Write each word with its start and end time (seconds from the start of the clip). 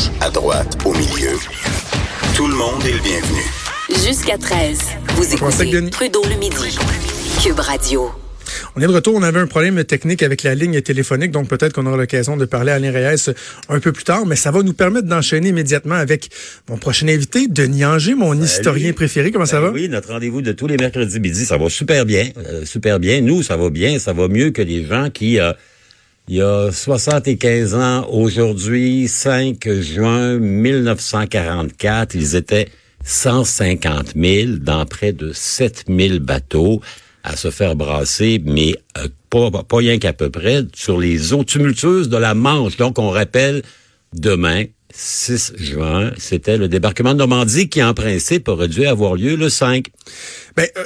gauche, 0.00 0.10
à 0.20 0.30
droite, 0.30 0.78
au 0.84 0.92
milieu. 0.92 1.36
Tout 2.34 2.46
le 2.46 2.54
monde 2.54 2.84
est 2.84 2.92
le 2.92 3.00
bienvenu. 3.00 4.06
Jusqu'à 4.06 4.38
13, 4.38 4.78
vous 5.16 5.34
écoutez 5.34 5.90
Trudeau 5.90 6.22
le 6.24 6.36
midi. 6.36 6.78
Cube 7.42 7.58
Radio. 7.58 8.10
On 8.76 8.80
est 8.80 8.86
de 8.86 8.92
retour. 8.92 9.14
On 9.14 9.22
avait 9.22 9.38
un 9.38 9.46
problème 9.46 9.82
technique 9.84 10.22
avec 10.22 10.42
la 10.42 10.54
ligne 10.54 10.80
téléphonique, 10.80 11.30
donc 11.30 11.48
peut-être 11.48 11.72
qu'on 11.72 11.86
aura 11.86 11.96
l'occasion 11.96 12.36
de 12.36 12.44
parler 12.44 12.72
à 12.72 12.76
Alain 12.76 12.90
Reyes 12.90 13.30
un 13.68 13.80
peu 13.80 13.92
plus 13.92 14.04
tard, 14.04 14.26
mais 14.26 14.36
ça 14.36 14.50
va 14.50 14.62
nous 14.62 14.72
permettre 14.72 15.06
d'enchaîner 15.06 15.48
immédiatement 15.48 15.94
avec 15.94 16.30
mon 16.68 16.76
prochain 16.76 17.08
invité, 17.08 17.46
Denis 17.48 17.84
Anger, 17.84 18.14
mon 18.14 18.40
historien 18.40 18.92
préféré. 18.92 19.30
Comment 19.30 19.46
ça 19.46 19.60
Ben 19.60 19.66
va? 19.66 19.72
Oui, 19.72 19.88
notre 19.88 20.08
rendez-vous 20.12 20.42
de 20.42 20.52
tous 20.52 20.66
les 20.66 20.76
mercredis 20.76 21.20
midi, 21.20 21.44
ça 21.44 21.58
va 21.58 21.68
super 21.68 22.04
bien, 22.06 22.28
euh, 22.38 22.64
super 22.64 22.98
bien. 22.98 23.20
Nous, 23.20 23.42
ça 23.42 23.56
va 23.56 23.70
bien, 23.70 23.98
ça 23.98 24.12
va 24.12 24.28
mieux 24.28 24.50
que 24.50 24.62
les 24.62 24.84
gens 24.84 25.10
qui, 25.10 25.38
euh, 25.38 25.52
il 26.30 26.36
y 26.36 26.42
a 26.42 26.70
75 26.70 27.74
ans, 27.74 28.06
aujourd'hui, 28.08 29.08
5 29.08 29.68
juin 29.80 30.38
1944, 30.38 32.14
ils 32.14 32.36
étaient 32.36 32.68
150 33.04 34.12
000 34.14 34.52
dans 34.60 34.86
près 34.86 35.12
de 35.12 35.32
7 35.32 35.86
000 35.88 36.20
bateaux 36.20 36.82
à 37.24 37.34
se 37.34 37.50
faire 37.50 37.74
brasser, 37.74 38.40
mais 38.44 38.76
euh, 38.96 39.08
pas, 39.28 39.50
pas 39.50 39.76
rien 39.78 39.98
qu'à 39.98 40.12
peu 40.12 40.30
près, 40.30 40.62
sur 40.72 41.00
les 41.00 41.32
eaux 41.32 41.42
tumultueuses 41.42 42.08
de 42.08 42.16
la 42.16 42.34
Manche. 42.34 42.76
Donc, 42.76 43.00
on 43.00 43.10
rappelle, 43.10 43.62
demain, 44.14 44.66
6 44.94 45.54
juin, 45.56 46.12
c'était 46.16 46.58
le 46.58 46.68
débarquement 46.68 47.12
de 47.12 47.18
Normandie 47.18 47.68
qui, 47.68 47.82
en 47.82 47.92
principe, 47.92 48.46
aurait 48.46 48.68
dû 48.68 48.86
avoir 48.86 49.16
lieu 49.16 49.34
le 49.34 49.48
5. 49.48 49.86
Ben, 50.54 50.68
euh, 50.76 50.84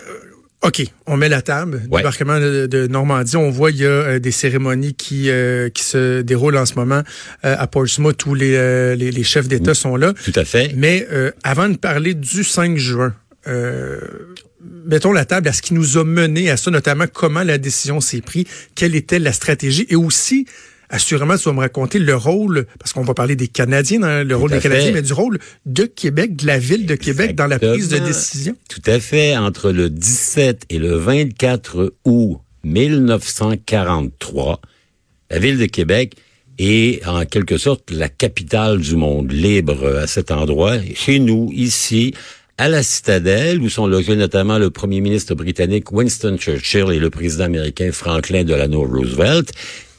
OK, 0.64 0.82
on 1.06 1.18
met 1.18 1.28
la 1.28 1.42
table. 1.42 1.82
Ouais. 1.91 2.00
Débarquement 2.00 2.41
de, 2.41 2.66
de 2.66 2.86
Normandie, 2.86 3.36
on 3.36 3.50
voit 3.50 3.70
il 3.70 3.77
y 3.77 3.84
a 3.84 3.88
euh, 3.88 4.18
des 4.18 4.30
cérémonies 4.30 4.95
qui 4.95 5.28
euh, 5.28 5.68
qui 5.68 5.84
se 5.84 6.22
déroulent 6.22 6.56
en 6.56 6.64
ce 6.64 6.74
moment 6.74 7.02
euh, 7.45 7.55
à 7.59 7.66
Portsmouth 7.66 8.24
où 8.24 8.34
les, 8.34 8.56
euh, 8.56 8.95
les, 8.95 9.10
les 9.10 9.22
chefs 9.24 9.46
d'État 9.46 9.74
sont 9.74 9.96
là. 9.96 10.14
Tout 10.24 10.32
à 10.34 10.45
fait. 10.46 10.72
Mais 10.74 11.06
euh, 11.12 11.30
avant 11.42 11.69
de 11.69 11.77
parler 11.77 12.14
du 12.14 12.44
5 12.44 12.78
juin, 12.78 13.14
euh, 13.47 13.98
mettons 14.86 15.12
la 15.12 15.27
table 15.27 15.48
à 15.48 15.53
ce 15.53 15.61
qui 15.61 15.75
nous 15.75 15.98
a 15.98 16.05
mené 16.05 16.50
à 16.50 16.56
ça, 16.56 16.70
notamment 16.70 17.05
comment 17.12 17.42
la 17.42 17.58
décision 17.58 18.00
s'est 18.00 18.22
prise, 18.22 18.47
quelle 18.75 18.94
était 18.94 19.19
la 19.19 19.33
stratégie 19.33 19.86
et 19.91 19.97
aussi 19.97 20.47
Assurément, 20.95 21.37
tu 21.37 21.42
vas 21.48 21.53
me 21.53 21.59
raconter 21.59 21.98
le 21.98 22.14
rôle, 22.14 22.67
parce 22.78 22.92
qu'on 22.92 23.03
va 23.03 23.14
parler 23.14 23.34
des 23.34 23.48
Canadiens, 23.48 24.23
le 24.23 24.37
rôle 24.37 24.53
des 24.53 24.61
Canadiens, 24.61 24.92
mais 24.92 25.03
du 25.03 25.12
rôle 25.12 25.41
de 25.67 25.87
Québec, 25.87 26.37
de 26.37 26.47
la 26.47 26.61
ville 26.61 26.87
de 26.87 26.95
Québec 26.95 27.34
dans 27.34 27.48
la 27.48 27.59
prise 27.59 27.89
de 27.89 27.98
décision. 27.98 28.55
Tout 28.69 28.83
à 28.87 29.00
fait. 29.00 29.37
Entre 29.37 29.72
le 29.72 29.91
17 29.91 30.67
et 30.70 30.78
le 30.78 30.95
24 30.95 31.95
août 32.05 32.39
1943, 32.62 34.61
la 35.31 35.39
ville 35.41 35.59
de 35.59 35.67
Québec 35.67 36.15
est 36.59 37.05
en 37.09 37.25
quelque 37.25 37.59
sorte 37.59 37.91
la 37.91 38.09
capitale 38.09 38.78
du 38.78 38.95
monde 38.95 39.33
libre 39.33 39.98
à 40.00 40.06
cet 40.06 40.31
endroit. 40.31 40.77
Chez 40.95 41.19
nous, 41.19 41.50
ici, 41.53 42.15
à 42.56 42.69
la 42.69 42.84
citadelle, 42.84 43.61
où 43.61 43.69
sont 43.69 43.89
logés 43.89 44.15
notamment 44.15 44.59
le 44.59 44.70
premier 44.70 45.00
ministre 45.00 45.34
britannique 45.34 45.91
Winston 45.91 46.37
Churchill 46.39 46.92
et 46.92 47.00
le 47.00 47.11
président 47.11 47.47
américain 47.47 47.91
Franklin 47.91 48.45
Delano 48.45 48.84
Roosevelt, 48.84 49.50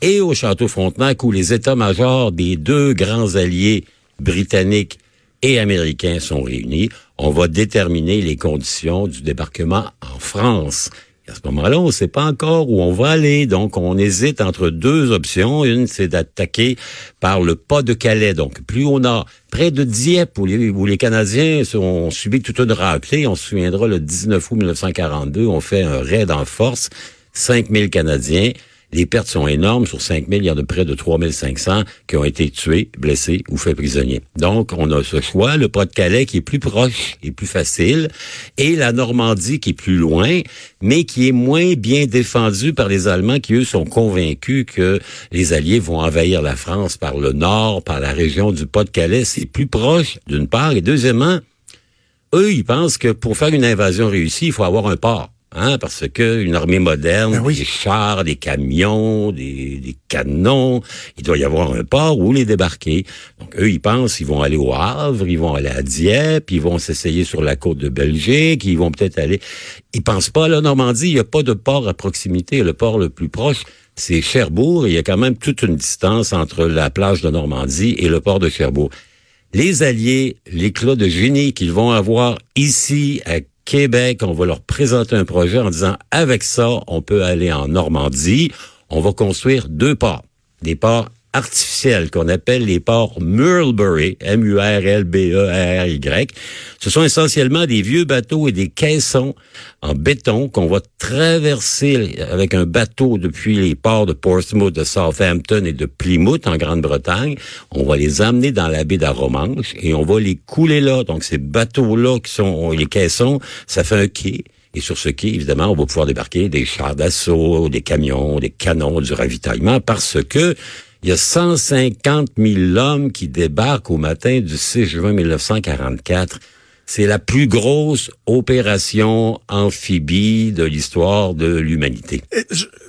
et 0.01 0.21
au 0.21 0.33
château 0.33 0.67
Frontenac, 0.67 1.23
où 1.23 1.31
les 1.31 1.53
états-majors 1.53 2.31
des 2.31 2.55
deux 2.57 2.93
grands 2.93 3.35
alliés 3.35 3.85
britanniques 4.19 4.99
et 5.41 5.59
américains 5.59 6.19
sont 6.19 6.41
réunis. 6.41 6.89
On 7.17 7.29
va 7.29 7.47
déterminer 7.47 8.21
les 8.21 8.35
conditions 8.35 9.07
du 9.07 9.21
débarquement 9.21 9.85
en 10.01 10.19
France. 10.19 10.89
Et 11.27 11.31
à 11.31 11.35
ce 11.35 11.39
moment-là, 11.45 11.79
on 11.79 11.87
ne 11.87 11.91
sait 11.91 12.07
pas 12.07 12.25
encore 12.25 12.69
où 12.69 12.81
on 12.81 12.91
va 12.91 13.11
aller. 13.11 13.47
Donc, 13.47 13.77
on 13.77 13.97
hésite 13.97 14.41
entre 14.41 14.69
deux 14.69 15.11
options. 15.11 15.65
Une, 15.65 15.87
c'est 15.87 16.07
d'attaquer 16.07 16.77
par 17.19 17.41
le 17.41 17.55
pas 17.55 17.81
de 17.81 17.93
Calais, 17.93 18.33
donc 18.33 18.61
plus 18.61 18.85
au 18.85 18.99
nord, 18.99 19.25
près 19.49 19.71
de 19.71 19.83
Dieppe, 19.83 20.37
où 20.37 20.45
les, 20.45 20.97
Canadiens 20.97 21.63
ont 21.75 22.11
subi 22.11 22.41
toute 22.41 22.59
une 22.59 22.71
raclée. 22.71 23.25
On 23.25 23.35
se 23.35 23.49
souviendra, 23.49 23.87
le 23.87 23.99
19 23.99 24.51
août 24.51 24.55
1942, 24.55 25.47
on 25.47 25.61
fait 25.61 25.81
un 25.81 26.01
raid 26.01 26.29
en 26.29 26.45
force, 26.45 26.89
5000 27.33 27.89
Canadiens. 27.89 28.51
Les 28.91 29.05
pertes 29.05 29.27
sont 29.27 29.47
énormes. 29.47 29.85
Sur 29.85 30.01
5 30.01 30.27
000, 30.29 30.41
il 30.41 30.45
y 30.45 30.51
en 30.51 30.57
a 30.57 30.63
près 30.63 30.85
de 30.85 30.93
3 30.93 31.19
500 31.31 31.83
qui 32.07 32.17
ont 32.17 32.23
été 32.23 32.49
tués, 32.49 32.89
blessés 32.97 33.43
ou 33.49 33.57
faits 33.57 33.75
prisonniers. 33.75 34.21
Donc, 34.37 34.71
on 34.73 34.89
a 34.91 35.03
ce 35.03 35.21
choix, 35.21 35.57
le 35.57 35.69
Pas-de-Calais 35.69 36.25
qui 36.25 36.37
est 36.37 36.41
plus 36.41 36.59
proche 36.59 37.17
et 37.23 37.31
plus 37.31 37.47
facile, 37.47 38.09
et 38.57 38.75
la 38.75 38.91
Normandie 38.91 39.59
qui 39.59 39.71
est 39.71 39.73
plus 39.73 39.97
loin, 39.97 40.41
mais 40.81 41.03
qui 41.03 41.27
est 41.27 41.31
moins 41.31 41.73
bien 41.73 42.05
défendue 42.05 42.73
par 42.73 42.87
les 42.87 43.07
Allemands 43.07 43.39
qui, 43.39 43.53
eux, 43.53 43.65
sont 43.65 43.85
convaincus 43.85 44.65
que 44.65 44.99
les 45.31 45.53
Alliés 45.53 45.79
vont 45.79 45.99
envahir 45.99 46.41
la 46.41 46.55
France 46.55 46.97
par 46.97 47.17
le 47.17 47.33
nord, 47.33 47.83
par 47.83 47.99
la 47.99 48.11
région 48.11 48.51
du 48.51 48.65
Pas-de-Calais. 48.65 49.25
C'est 49.25 49.45
plus 49.45 49.67
proche, 49.67 50.19
d'une 50.27 50.47
part, 50.47 50.73
et 50.73 50.81
deuxièmement, 50.81 51.39
eux, 52.33 52.51
ils 52.51 52.65
pensent 52.65 52.97
que 52.97 53.11
pour 53.11 53.37
faire 53.37 53.53
une 53.53 53.65
invasion 53.65 54.09
réussie, 54.09 54.47
il 54.47 54.51
faut 54.51 54.63
avoir 54.63 54.87
un 54.87 54.97
port. 54.97 55.31
Hein, 55.57 55.77
parce 55.77 56.03
que 56.13 56.41
une 56.41 56.53
armée 56.53 56.79
moderne, 56.79 57.31
Ben 57.31 57.41
oui. 57.41 57.55
des 57.55 57.63
chars, 57.63 58.25
des 58.25 58.35
camions, 58.35 59.31
des, 59.31 59.77
des 59.77 59.95
canons, 60.09 60.81
il 61.17 61.23
doit 61.23 61.37
y 61.37 61.45
avoir 61.45 61.71
un 61.73 61.85
port 61.85 62.19
où 62.19 62.33
les 62.33 62.43
débarquer. 62.43 63.05
Donc 63.39 63.55
eux, 63.57 63.71
ils 63.71 63.79
pensent 63.79 64.19
ils 64.19 64.25
vont 64.25 64.41
aller 64.41 64.57
au 64.57 64.73
Havre, 64.73 65.25
ils 65.25 65.39
vont 65.39 65.53
aller 65.53 65.69
à 65.69 65.81
Dieppe, 65.81 66.51
ils 66.51 66.59
vont 66.59 66.77
s'essayer 66.77 67.23
sur 67.23 67.41
la 67.41 67.55
côte 67.55 67.77
de 67.77 67.87
Belgique, 67.87 68.65
ils 68.65 68.77
vont 68.77 68.91
peut-être 68.91 69.17
aller. 69.17 69.39
Ils 69.93 70.03
pensent 70.03 70.29
pas 70.29 70.45
à 70.45 70.49
la 70.49 70.59
Normandie, 70.59 71.07
il 71.07 71.13
n'y 71.13 71.19
a 71.19 71.23
pas 71.23 71.41
de 71.41 71.53
port 71.53 71.87
à 71.87 71.93
proximité. 71.93 72.61
Le 72.61 72.73
port 72.73 72.99
le 72.99 73.07
plus 73.07 73.29
proche, 73.29 73.63
c'est 73.95 74.21
Cherbourg. 74.21 74.89
Il 74.89 74.93
y 74.93 74.97
a 74.97 75.03
quand 75.03 75.15
même 75.15 75.37
toute 75.37 75.61
une 75.61 75.77
distance 75.77 76.33
entre 76.33 76.65
la 76.65 76.89
plage 76.89 77.21
de 77.21 77.29
Normandie 77.29 77.95
et 77.97 78.09
le 78.09 78.19
port 78.19 78.39
de 78.39 78.49
Cherbourg 78.49 78.89
les 79.53 79.83
alliés, 79.83 80.35
l'éclat 80.51 80.95
de 80.95 81.07
génie 81.07 81.53
qu'ils 81.53 81.71
vont 81.71 81.91
avoir 81.91 82.39
ici 82.57 83.21
à 83.25 83.39
Québec, 83.65 84.21
on 84.21 84.33
va 84.33 84.45
leur 84.45 84.61
présenter 84.61 85.15
un 85.15 85.25
projet 85.25 85.59
en 85.59 85.71
disant 85.71 85.97
avec 86.11 86.43
ça, 86.43 86.69
on 86.87 87.01
peut 87.01 87.23
aller 87.23 87.51
en 87.51 87.67
Normandie, 87.67 88.51
on 88.89 89.01
va 89.01 89.11
construire 89.11 89.67
deux 89.69 89.95
ports, 89.95 90.23
des 90.61 90.75
ports 90.75 91.09
artificiels 91.35 92.09
qu'on 92.11 92.29
appelle 92.29 92.65
les 92.65 92.79
ports 92.79 93.21
Murlbury, 93.21 94.17
M-U-R-L-B-E-R-Y. 94.21 96.27
Ce 96.79 96.89
sont 96.89 97.03
essentiellement 97.03 97.65
des 97.65 97.81
vieux 97.81 98.05
bateaux 98.05 98.47
et 98.47 98.53
des 98.53 98.69
caissons 98.69 99.35
en 99.81 99.93
béton 99.93 100.47
qu'on 100.47 100.67
va 100.67 100.79
traverser 100.97 102.15
avec 102.31 102.53
un 102.53 102.65
bateau 102.65 103.17
depuis 103.17 103.57
les 103.57 103.75
ports 103.75 104.05
de 104.05 104.13
Portsmouth, 104.13 104.73
de 104.73 104.85
Southampton 104.85 105.65
et 105.65 105.73
de 105.73 105.85
Plymouth 105.85 106.47
en 106.47 106.55
Grande-Bretagne. 106.55 107.35
On 107.71 107.83
va 107.83 107.97
les 107.97 108.21
amener 108.21 108.53
dans 108.53 108.69
la 108.69 108.85
baie 108.85 108.97
d'Aromanche 108.97 109.75
et 109.81 109.93
on 109.93 110.03
va 110.03 110.21
les 110.21 110.39
couler 110.45 110.79
là. 110.79 111.03
Donc 111.03 111.25
ces 111.25 111.37
bateaux-là 111.37 112.19
qui 112.19 112.31
sont 112.31 112.71
les 112.71 112.85
caissons, 112.85 113.41
ça 113.67 113.83
fait 113.83 113.99
un 113.99 114.07
quai. 114.07 114.45
Et 114.75 114.81
sur 114.81 114.97
ce 114.97 115.07
quai, 115.07 115.29
évidemment, 115.29 115.67
on 115.67 115.75
va 115.75 115.85
pouvoir 115.85 116.05
débarquer 116.05 116.49
des 116.49 116.65
chars 116.65 116.95
d'assaut, 116.95 117.69
des 117.69 117.81
camions, 117.81 118.39
des 118.39 118.49
canons, 118.49 118.99
du 118.99 119.13
ravitaillement, 119.13 119.79
parce 119.79 120.17
que 120.27 120.55
il 121.05 121.09
y 121.09 121.11
a 121.11 121.17
150 121.17 122.29
000 122.35 122.77
hommes 122.77 123.11
qui 123.11 123.27
débarquent 123.27 123.91
au 123.91 123.97
matin 123.97 124.39
du 124.41 124.57
6 124.57 124.87
juin 124.87 125.13
1944. 125.13 126.39
C'est 126.87 127.07
la 127.07 127.17
plus 127.17 127.47
grosse 127.47 128.11
opération 128.27 129.39
amphibie 129.47 130.51
de 130.51 130.63
l'histoire 130.63 131.33
de 131.33 131.55
l'humanité. 131.57 132.21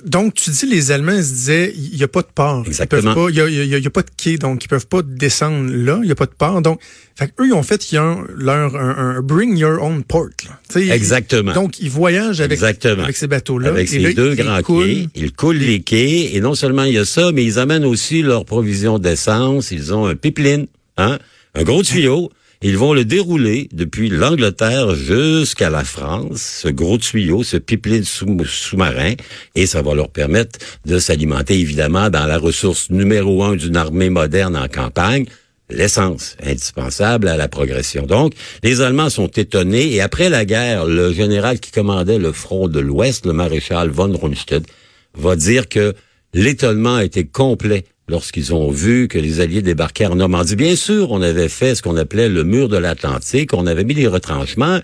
Donc, 0.05 0.35
tu 0.35 0.51
dis, 0.51 0.67
les 0.67 0.91
Allemands 0.91 1.21
se 1.23 1.33
disaient, 1.33 1.73
il 1.75 1.97
n'y 1.97 2.03
a 2.03 2.07
pas 2.07 2.21
de 2.21 2.27
port. 2.33 2.63
Exactement. 2.67 3.27
Il 3.29 3.33
n'y 3.33 3.41
a, 3.41 3.49
y 3.49 3.59
a- 3.73 3.77
il 3.79 3.83
y 3.83 3.87
a 3.87 3.89
pas 3.89 4.03
de 4.03 4.09
quai, 4.15 4.37
donc 4.37 4.63
ils 4.63 4.67
peuvent 4.67 4.85
pas 4.87 5.01
descendre 5.01 5.71
là. 5.73 5.97
Il 6.03 6.05
n'y 6.05 6.11
a 6.11 6.15
pas 6.15 6.27
de 6.27 6.31
port. 6.37 6.61
Donc, 6.61 6.79
fait 7.15 7.31
eux, 7.39 7.47
ils 7.47 7.53
ont 7.53 7.63
fait 7.63 7.91
ils 7.91 7.97
ont 7.97 8.23
leur, 8.35 8.75
un, 8.75 9.15
un 9.17 9.21
bring 9.23 9.57
your 9.57 9.81
own 9.81 10.03
port. 10.03 10.29
Exactement. 10.75 11.53
Donc, 11.53 11.79
ils 11.79 11.89
voyagent 11.89 12.39
avec, 12.41 12.53
Exactement. 12.53 13.03
avec 13.03 13.17
ces 13.17 13.27
bateaux-là. 13.27 13.69
Avec 13.69 13.89
ces 13.89 13.97
là, 13.99 14.13
deux 14.13 14.35
ils 14.37 14.43
grands 14.43 14.61
coulent. 14.61 14.85
quais, 14.85 15.07
ils 15.15 15.31
coulent 15.33 15.57
les 15.57 15.81
quais 15.81 16.35
et 16.35 16.39
non 16.39 16.53
seulement 16.53 16.83
il 16.83 16.93
y 16.93 16.97
a 16.99 17.05
ça, 17.05 17.31
mais 17.31 17.43
ils 17.43 17.57
amènent 17.57 17.85
aussi 17.85 18.21
leur 18.21 18.45
provision 18.45 18.99
d'essence. 18.99 19.71
Ils 19.71 19.91
ont 19.93 20.05
un 20.05 20.15
pipeline, 20.15 20.67
hein, 20.97 21.17
un 21.55 21.63
gros 21.63 21.81
tuyau. 21.81 22.31
Ils 22.63 22.77
vont 22.77 22.93
le 22.93 23.05
dérouler 23.05 23.69
depuis 23.71 24.09
l'Angleterre 24.09 24.95
jusqu'à 24.95 25.69
la 25.69 25.83
France, 25.83 26.61
ce 26.63 26.69
gros 26.69 26.97
tuyau, 26.97 27.43
ce 27.43 27.57
pipeline 27.57 28.03
sous- 28.03 28.45
sous-marin, 28.45 29.13
et 29.53 29.67
ça 29.67 29.83
va 29.83 29.93
leur 29.93 30.09
permettre 30.09 30.57
de 30.85 30.97
s'alimenter 30.97 31.59
évidemment 31.59 32.09
dans 32.09 32.25
la 32.25 32.39
ressource 32.39 32.89
numéro 32.89 33.43
un 33.43 33.55
d'une 33.55 33.77
armée 33.77 34.09
moderne 34.09 34.57
en 34.57 34.67
campagne, 34.67 35.25
l'essence, 35.69 36.35
indispensable 36.43 37.27
à 37.27 37.37
la 37.37 37.47
progression. 37.47 38.07
Donc, 38.07 38.33
les 38.63 38.81
Allemands 38.81 39.11
sont 39.11 39.27
étonnés 39.27 39.93
et 39.93 40.01
après 40.01 40.29
la 40.29 40.43
guerre, 40.43 40.85
le 40.85 41.13
général 41.13 41.59
qui 41.59 41.71
commandait 41.71 42.17
le 42.17 42.31
front 42.31 42.67
de 42.67 42.79
l'Ouest, 42.79 43.27
le 43.27 43.33
maréchal 43.33 43.89
von 43.89 44.17
Rundstedt, 44.17 44.65
va 45.13 45.35
dire 45.35 45.69
que 45.69 45.93
l'étonnement 46.33 46.95
a 46.95 47.03
été 47.03 47.25
complet 47.25 47.85
lorsqu'ils 48.09 48.53
ont 48.53 48.71
vu 48.71 49.07
que 49.07 49.17
les 49.19 49.41
Alliés 49.41 49.61
débarquaient 49.61 50.05
en 50.05 50.15
Normandie. 50.15 50.55
Bien 50.55 50.75
sûr, 50.75 51.11
on 51.11 51.21
avait 51.21 51.49
fait 51.49 51.75
ce 51.75 51.81
qu'on 51.81 51.97
appelait 51.97 52.29
le 52.29 52.43
mur 52.43 52.69
de 52.69 52.77
l'Atlantique, 52.77 53.53
on 53.53 53.67
avait 53.67 53.83
mis 53.83 53.95
des 53.95 54.07
retranchements, 54.07 54.79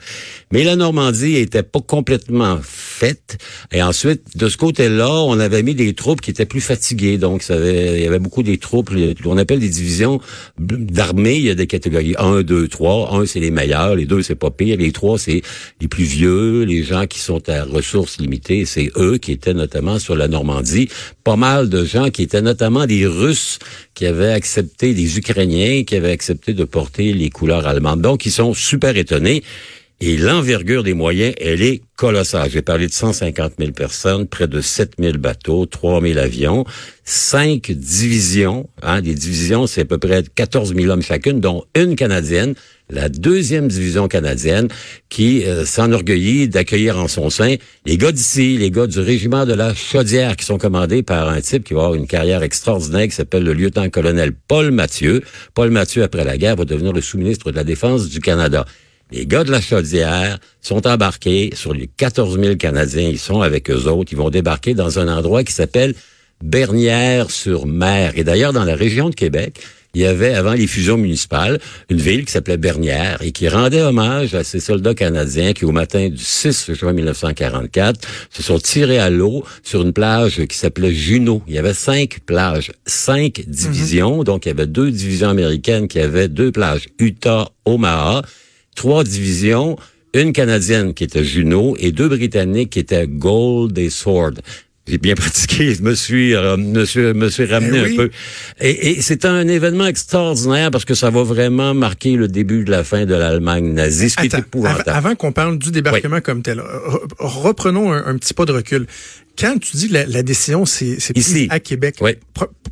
mais 0.51 0.63
la 0.63 0.75
Normandie 0.75 1.37
était 1.37 1.63
pas 1.63 1.79
complètement 1.79 2.59
faite. 2.61 3.37
Et 3.71 3.81
ensuite, 3.81 4.37
de 4.37 4.49
ce 4.49 4.57
côté-là, 4.57 5.09
on 5.09 5.39
avait 5.39 5.63
mis 5.63 5.73
des 5.73 5.93
troupes 5.93 6.21
qui 6.21 6.31
étaient 6.31 6.45
plus 6.45 6.61
fatiguées. 6.61 7.17
Donc, 7.17 7.45
il 7.49 8.01
y 8.01 8.07
avait 8.07 8.19
beaucoup 8.19 8.43
des 8.43 8.57
troupes, 8.57 8.91
qu'on 9.23 9.37
appelle 9.37 9.59
des 9.59 9.69
divisions 9.69 10.19
d'armée. 10.59 11.35
Il 11.35 11.43
y 11.43 11.49
a 11.49 11.55
des 11.55 11.67
catégories 11.67 12.15
1, 12.17 12.41
2, 12.41 12.67
3. 12.67 13.15
1, 13.15 13.25
c'est 13.25 13.39
les 13.39 13.51
meilleurs. 13.51 13.95
Les 13.95 14.05
deux, 14.05 14.21
c'est 14.21 14.35
pas 14.35 14.51
pire. 14.51 14.77
Les 14.77 14.91
trois, 14.91 15.17
c'est 15.17 15.41
les 15.81 15.87
plus 15.87 16.03
vieux, 16.03 16.63
les 16.63 16.83
gens 16.83 17.07
qui 17.07 17.19
sont 17.19 17.49
à 17.49 17.63
ressources 17.63 18.19
limitées. 18.19 18.65
C'est 18.65 18.91
eux 18.97 19.17
qui 19.17 19.31
étaient 19.31 19.53
notamment 19.53 19.97
sur 19.97 20.15
la 20.15 20.27
Normandie. 20.27 20.89
Pas 21.23 21.35
mal 21.35 21.69
de 21.69 21.85
gens 21.85 22.09
qui 22.09 22.23
étaient 22.23 22.41
notamment 22.41 22.85
des 22.85 23.05
Russes 23.13 23.59
qui 23.93 24.05
avaient 24.05 24.31
accepté, 24.31 24.93
des 24.93 25.17
Ukrainiens 25.17 25.83
qui 25.83 25.95
avaient 25.95 26.11
accepté 26.11 26.53
de 26.53 26.63
porter 26.63 27.13
les 27.13 27.29
couleurs 27.29 27.67
allemandes. 27.67 28.01
Donc, 28.01 28.25
ils 28.25 28.31
sont 28.31 28.53
super 28.53 28.97
étonnés. 28.97 29.43
Et 29.99 30.17
l'envergure 30.17 30.83
des 30.83 30.93
moyens, 30.93 31.33
elle 31.39 31.61
est 31.61 31.81
colossale. 31.95 32.49
J'ai 32.51 32.61
parlé 32.61 32.87
de 32.87 32.91
150 32.91 33.53
000 33.57 33.71
personnes, 33.71 34.27
près 34.27 34.47
de 34.47 34.59
7 34.59 34.95
000 34.99 35.17
bateaux, 35.17 35.65
3 35.65 36.01
000 36.01 36.19
avions, 36.19 36.65
cinq 37.05 37.71
divisions. 37.71 38.69
Hein, 38.81 39.01
des 39.01 39.13
divisions, 39.13 39.65
c'est 39.67 39.81
à 39.81 39.85
peu 39.85 39.97
près 39.97 40.23
14 40.35 40.75
000 40.75 40.91
hommes 40.91 41.01
chacune, 41.01 41.39
dont 41.39 41.63
une 41.75 41.95
canadienne, 41.95 42.55
la 42.89 43.07
deuxième 43.07 43.69
division 43.69 44.09
canadienne, 44.09 44.67
qui 45.07 45.45
euh, 45.45 45.63
s'enorgueillit 45.63 46.49
d'accueillir 46.49 46.97
en 46.97 47.07
son 47.07 47.29
sein 47.29 47.55
les 47.85 47.97
gars 47.97 48.11
d'ici, 48.11 48.57
les 48.57 48.71
gars 48.71 48.87
du 48.87 48.99
régiment 48.99 49.45
de 49.45 49.53
la 49.53 49.73
Chaudière, 49.73 50.35
qui 50.35 50.43
sont 50.43 50.57
commandés 50.57 51.03
par 51.03 51.29
un 51.29 51.39
type 51.39 51.63
qui 51.63 51.73
va 51.73 51.81
avoir 51.81 51.95
une 51.95 52.07
carrière 52.07 52.43
extraordinaire, 52.43 53.07
qui 53.07 53.15
s'appelle 53.15 53.43
le 53.43 53.53
lieutenant-colonel 53.53 54.33
Paul 54.47 54.71
Mathieu. 54.71 55.21
Paul 55.53 55.69
Mathieu, 55.69 56.03
après 56.03 56.25
la 56.25 56.37
guerre, 56.37 56.57
va 56.57 56.65
devenir 56.65 56.91
le 56.91 57.01
sous-ministre 57.01 57.51
de 57.51 57.55
la 57.55 57.63
Défense 57.63 58.09
du 58.09 58.19
Canada. 58.19 58.65
Les 59.13 59.27
gars 59.27 59.43
de 59.43 59.51
la 59.51 59.61
Chaudière 59.61 60.39
sont 60.59 60.87
embarqués 60.87 61.51
sur 61.53 61.71
les 61.71 61.85
14 61.85 62.39
000 62.39 62.55
Canadiens. 62.55 63.07
Ils 63.07 63.19
sont 63.19 63.41
avec 63.41 63.69
eux 63.69 63.85
autres. 63.87 64.11
Ils 64.11 64.17
vont 64.17 64.31
débarquer 64.31 64.73
dans 64.73 64.97
un 64.97 65.07
endroit 65.07 65.43
qui 65.43 65.53
s'appelle 65.53 65.93
Bernière-sur-Mer. 66.43 68.13
Et 68.15 68.23
d'ailleurs, 68.23 68.53
dans 68.53 68.63
la 68.63 68.73
région 68.73 69.11
de 69.11 69.15
Québec, 69.15 69.59
il 69.93 70.01
y 70.01 70.07
avait, 70.07 70.33
avant 70.33 70.53
les 70.53 70.65
fusions 70.65 70.97
municipales, 70.97 71.59
une 71.91 71.99
ville 71.99 72.25
qui 72.25 72.31
s'appelait 72.31 72.57
Bernière 72.57 73.21
et 73.21 73.31
qui 73.31 73.47
rendait 73.47 73.83
hommage 73.83 74.33
à 74.33 74.43
ces 74.43 74.59
soldats 74.59 74.95
canadiens 74.95 75.53
qui, 75.53 75.65
au 75.65 75.71
matin 75.71 76.09
du 76.09 76.17
6 76.17 76.73
juin 76.73 76.93
1944, 76.93 78.01
se 78.31 78.41
sont 78.41 78.57
tirés 78.57 78.97
à 78.97 79.11
l'eau 79.11 79.45
sur 79.61 79.83
une 79.83 79.93
plage 79.93 80.43
qui 80.47 80.57
s'appelait 80.57 80.91
Juno. 80.91 81.43
Il 81.47 81.53
y 81.53 81.59
avait 81.59 81.75
cinq 81.75 82.21
plages, 82.25 82.71
cinq 82.87 83.43
divisions. 83.45 84.23
Donc, 84.23 84.47
il 84.47 84.49
y 84.49 84.51
avait 84.53 84.65
deux 84.65 84.89
divisions 84.89 85.29
américaines 85.29 85.87
qui 85.87 85.99
avaient 85.99 86.29
deux 86.29 86.51
plages, 86.51 86.87
Utah, 86.97 87.51
Omaha 87.65 88.23
trois 88.75 89.03
divisions, 89.03 89.77
une 90.13 90.33
Canadienne 90.33 90.93
qui 90.93 91.03
était 91.03 91.23
Juno 91.23 91.75
et 91.79 91.91
deux 91.91 92.07
Britanniques 92.09 92.71
qui 92.71 92.79
étaient 92.79 93.07
Gold 93.07 93.77
et 93.77 93.89
Sword. 93.89 94.33
J'ai 94.85 94.97
bien 94.97 95.15
pratiqué, 95.15 95.73
je 95.73 95.81
me 95.81 95.95
suis, 95.95 96.35
euh, 96.35 96.57
me 96.57 96.83
suis, 96.83 96.99
me 97.13 97.29
suis 97.29 97.45
ramené 97.45 97.83
Eh 97.87 97.93
un 97.93 97.95
peu. 97.95 98.09
Et, 98.59 98.89
et 98.91 99.01
c'est 99.01 99.23
un 99.23 99.47
événement 99.47 99.85
extraordinaire 99.85 100.71
parce 100.71 100.83
que 100.83 100.93
ça 100.93 101.09
va 101.09 101.23
vraiment 101.23 101.73
marquer 101.73 102.17
le 102.17 102.27
début 102.27 102.65
de 102.65 102.71
la 102.71 102.83
fin 102.83 103.05
de 103.05 103.13
l'Allemagne 103.15 103.71
nazie, 103.73 104.09
ce 104.09 104.17
qui 104.17 104.23
est 104.25 104.35
Attends, 104.35 104.39
épouvantable. 104.39 104.83
Avant, 104.89 104.97
avant 105.07 105.15
qu'on 105.15 105.31
parle 105.31 105.57
du 105.57 105.71
débarquement 105.71 106.19
comme 106.19 106.41
tel, 106.41 106.59
re- 106.59 106.99
reprenons 107.19 107.93
un, 107.93 108.05
un 108.05 108.17
petit 108.17 108.33
pas 108.33 108.43
de 108.45 108.51
recul. 108.51 108.85
Quand 109.39 109.57
tu 109.57 109.77
dis 109.77 109.87
la, 109.87 110.05
la 110.05 110.21
décision, 110.21 110.65
c'est 110.65 110.97
prise 111.13 111.47
à 111.49 111.61
Québec. 111.61 111.95
Oui. 112.01 112.11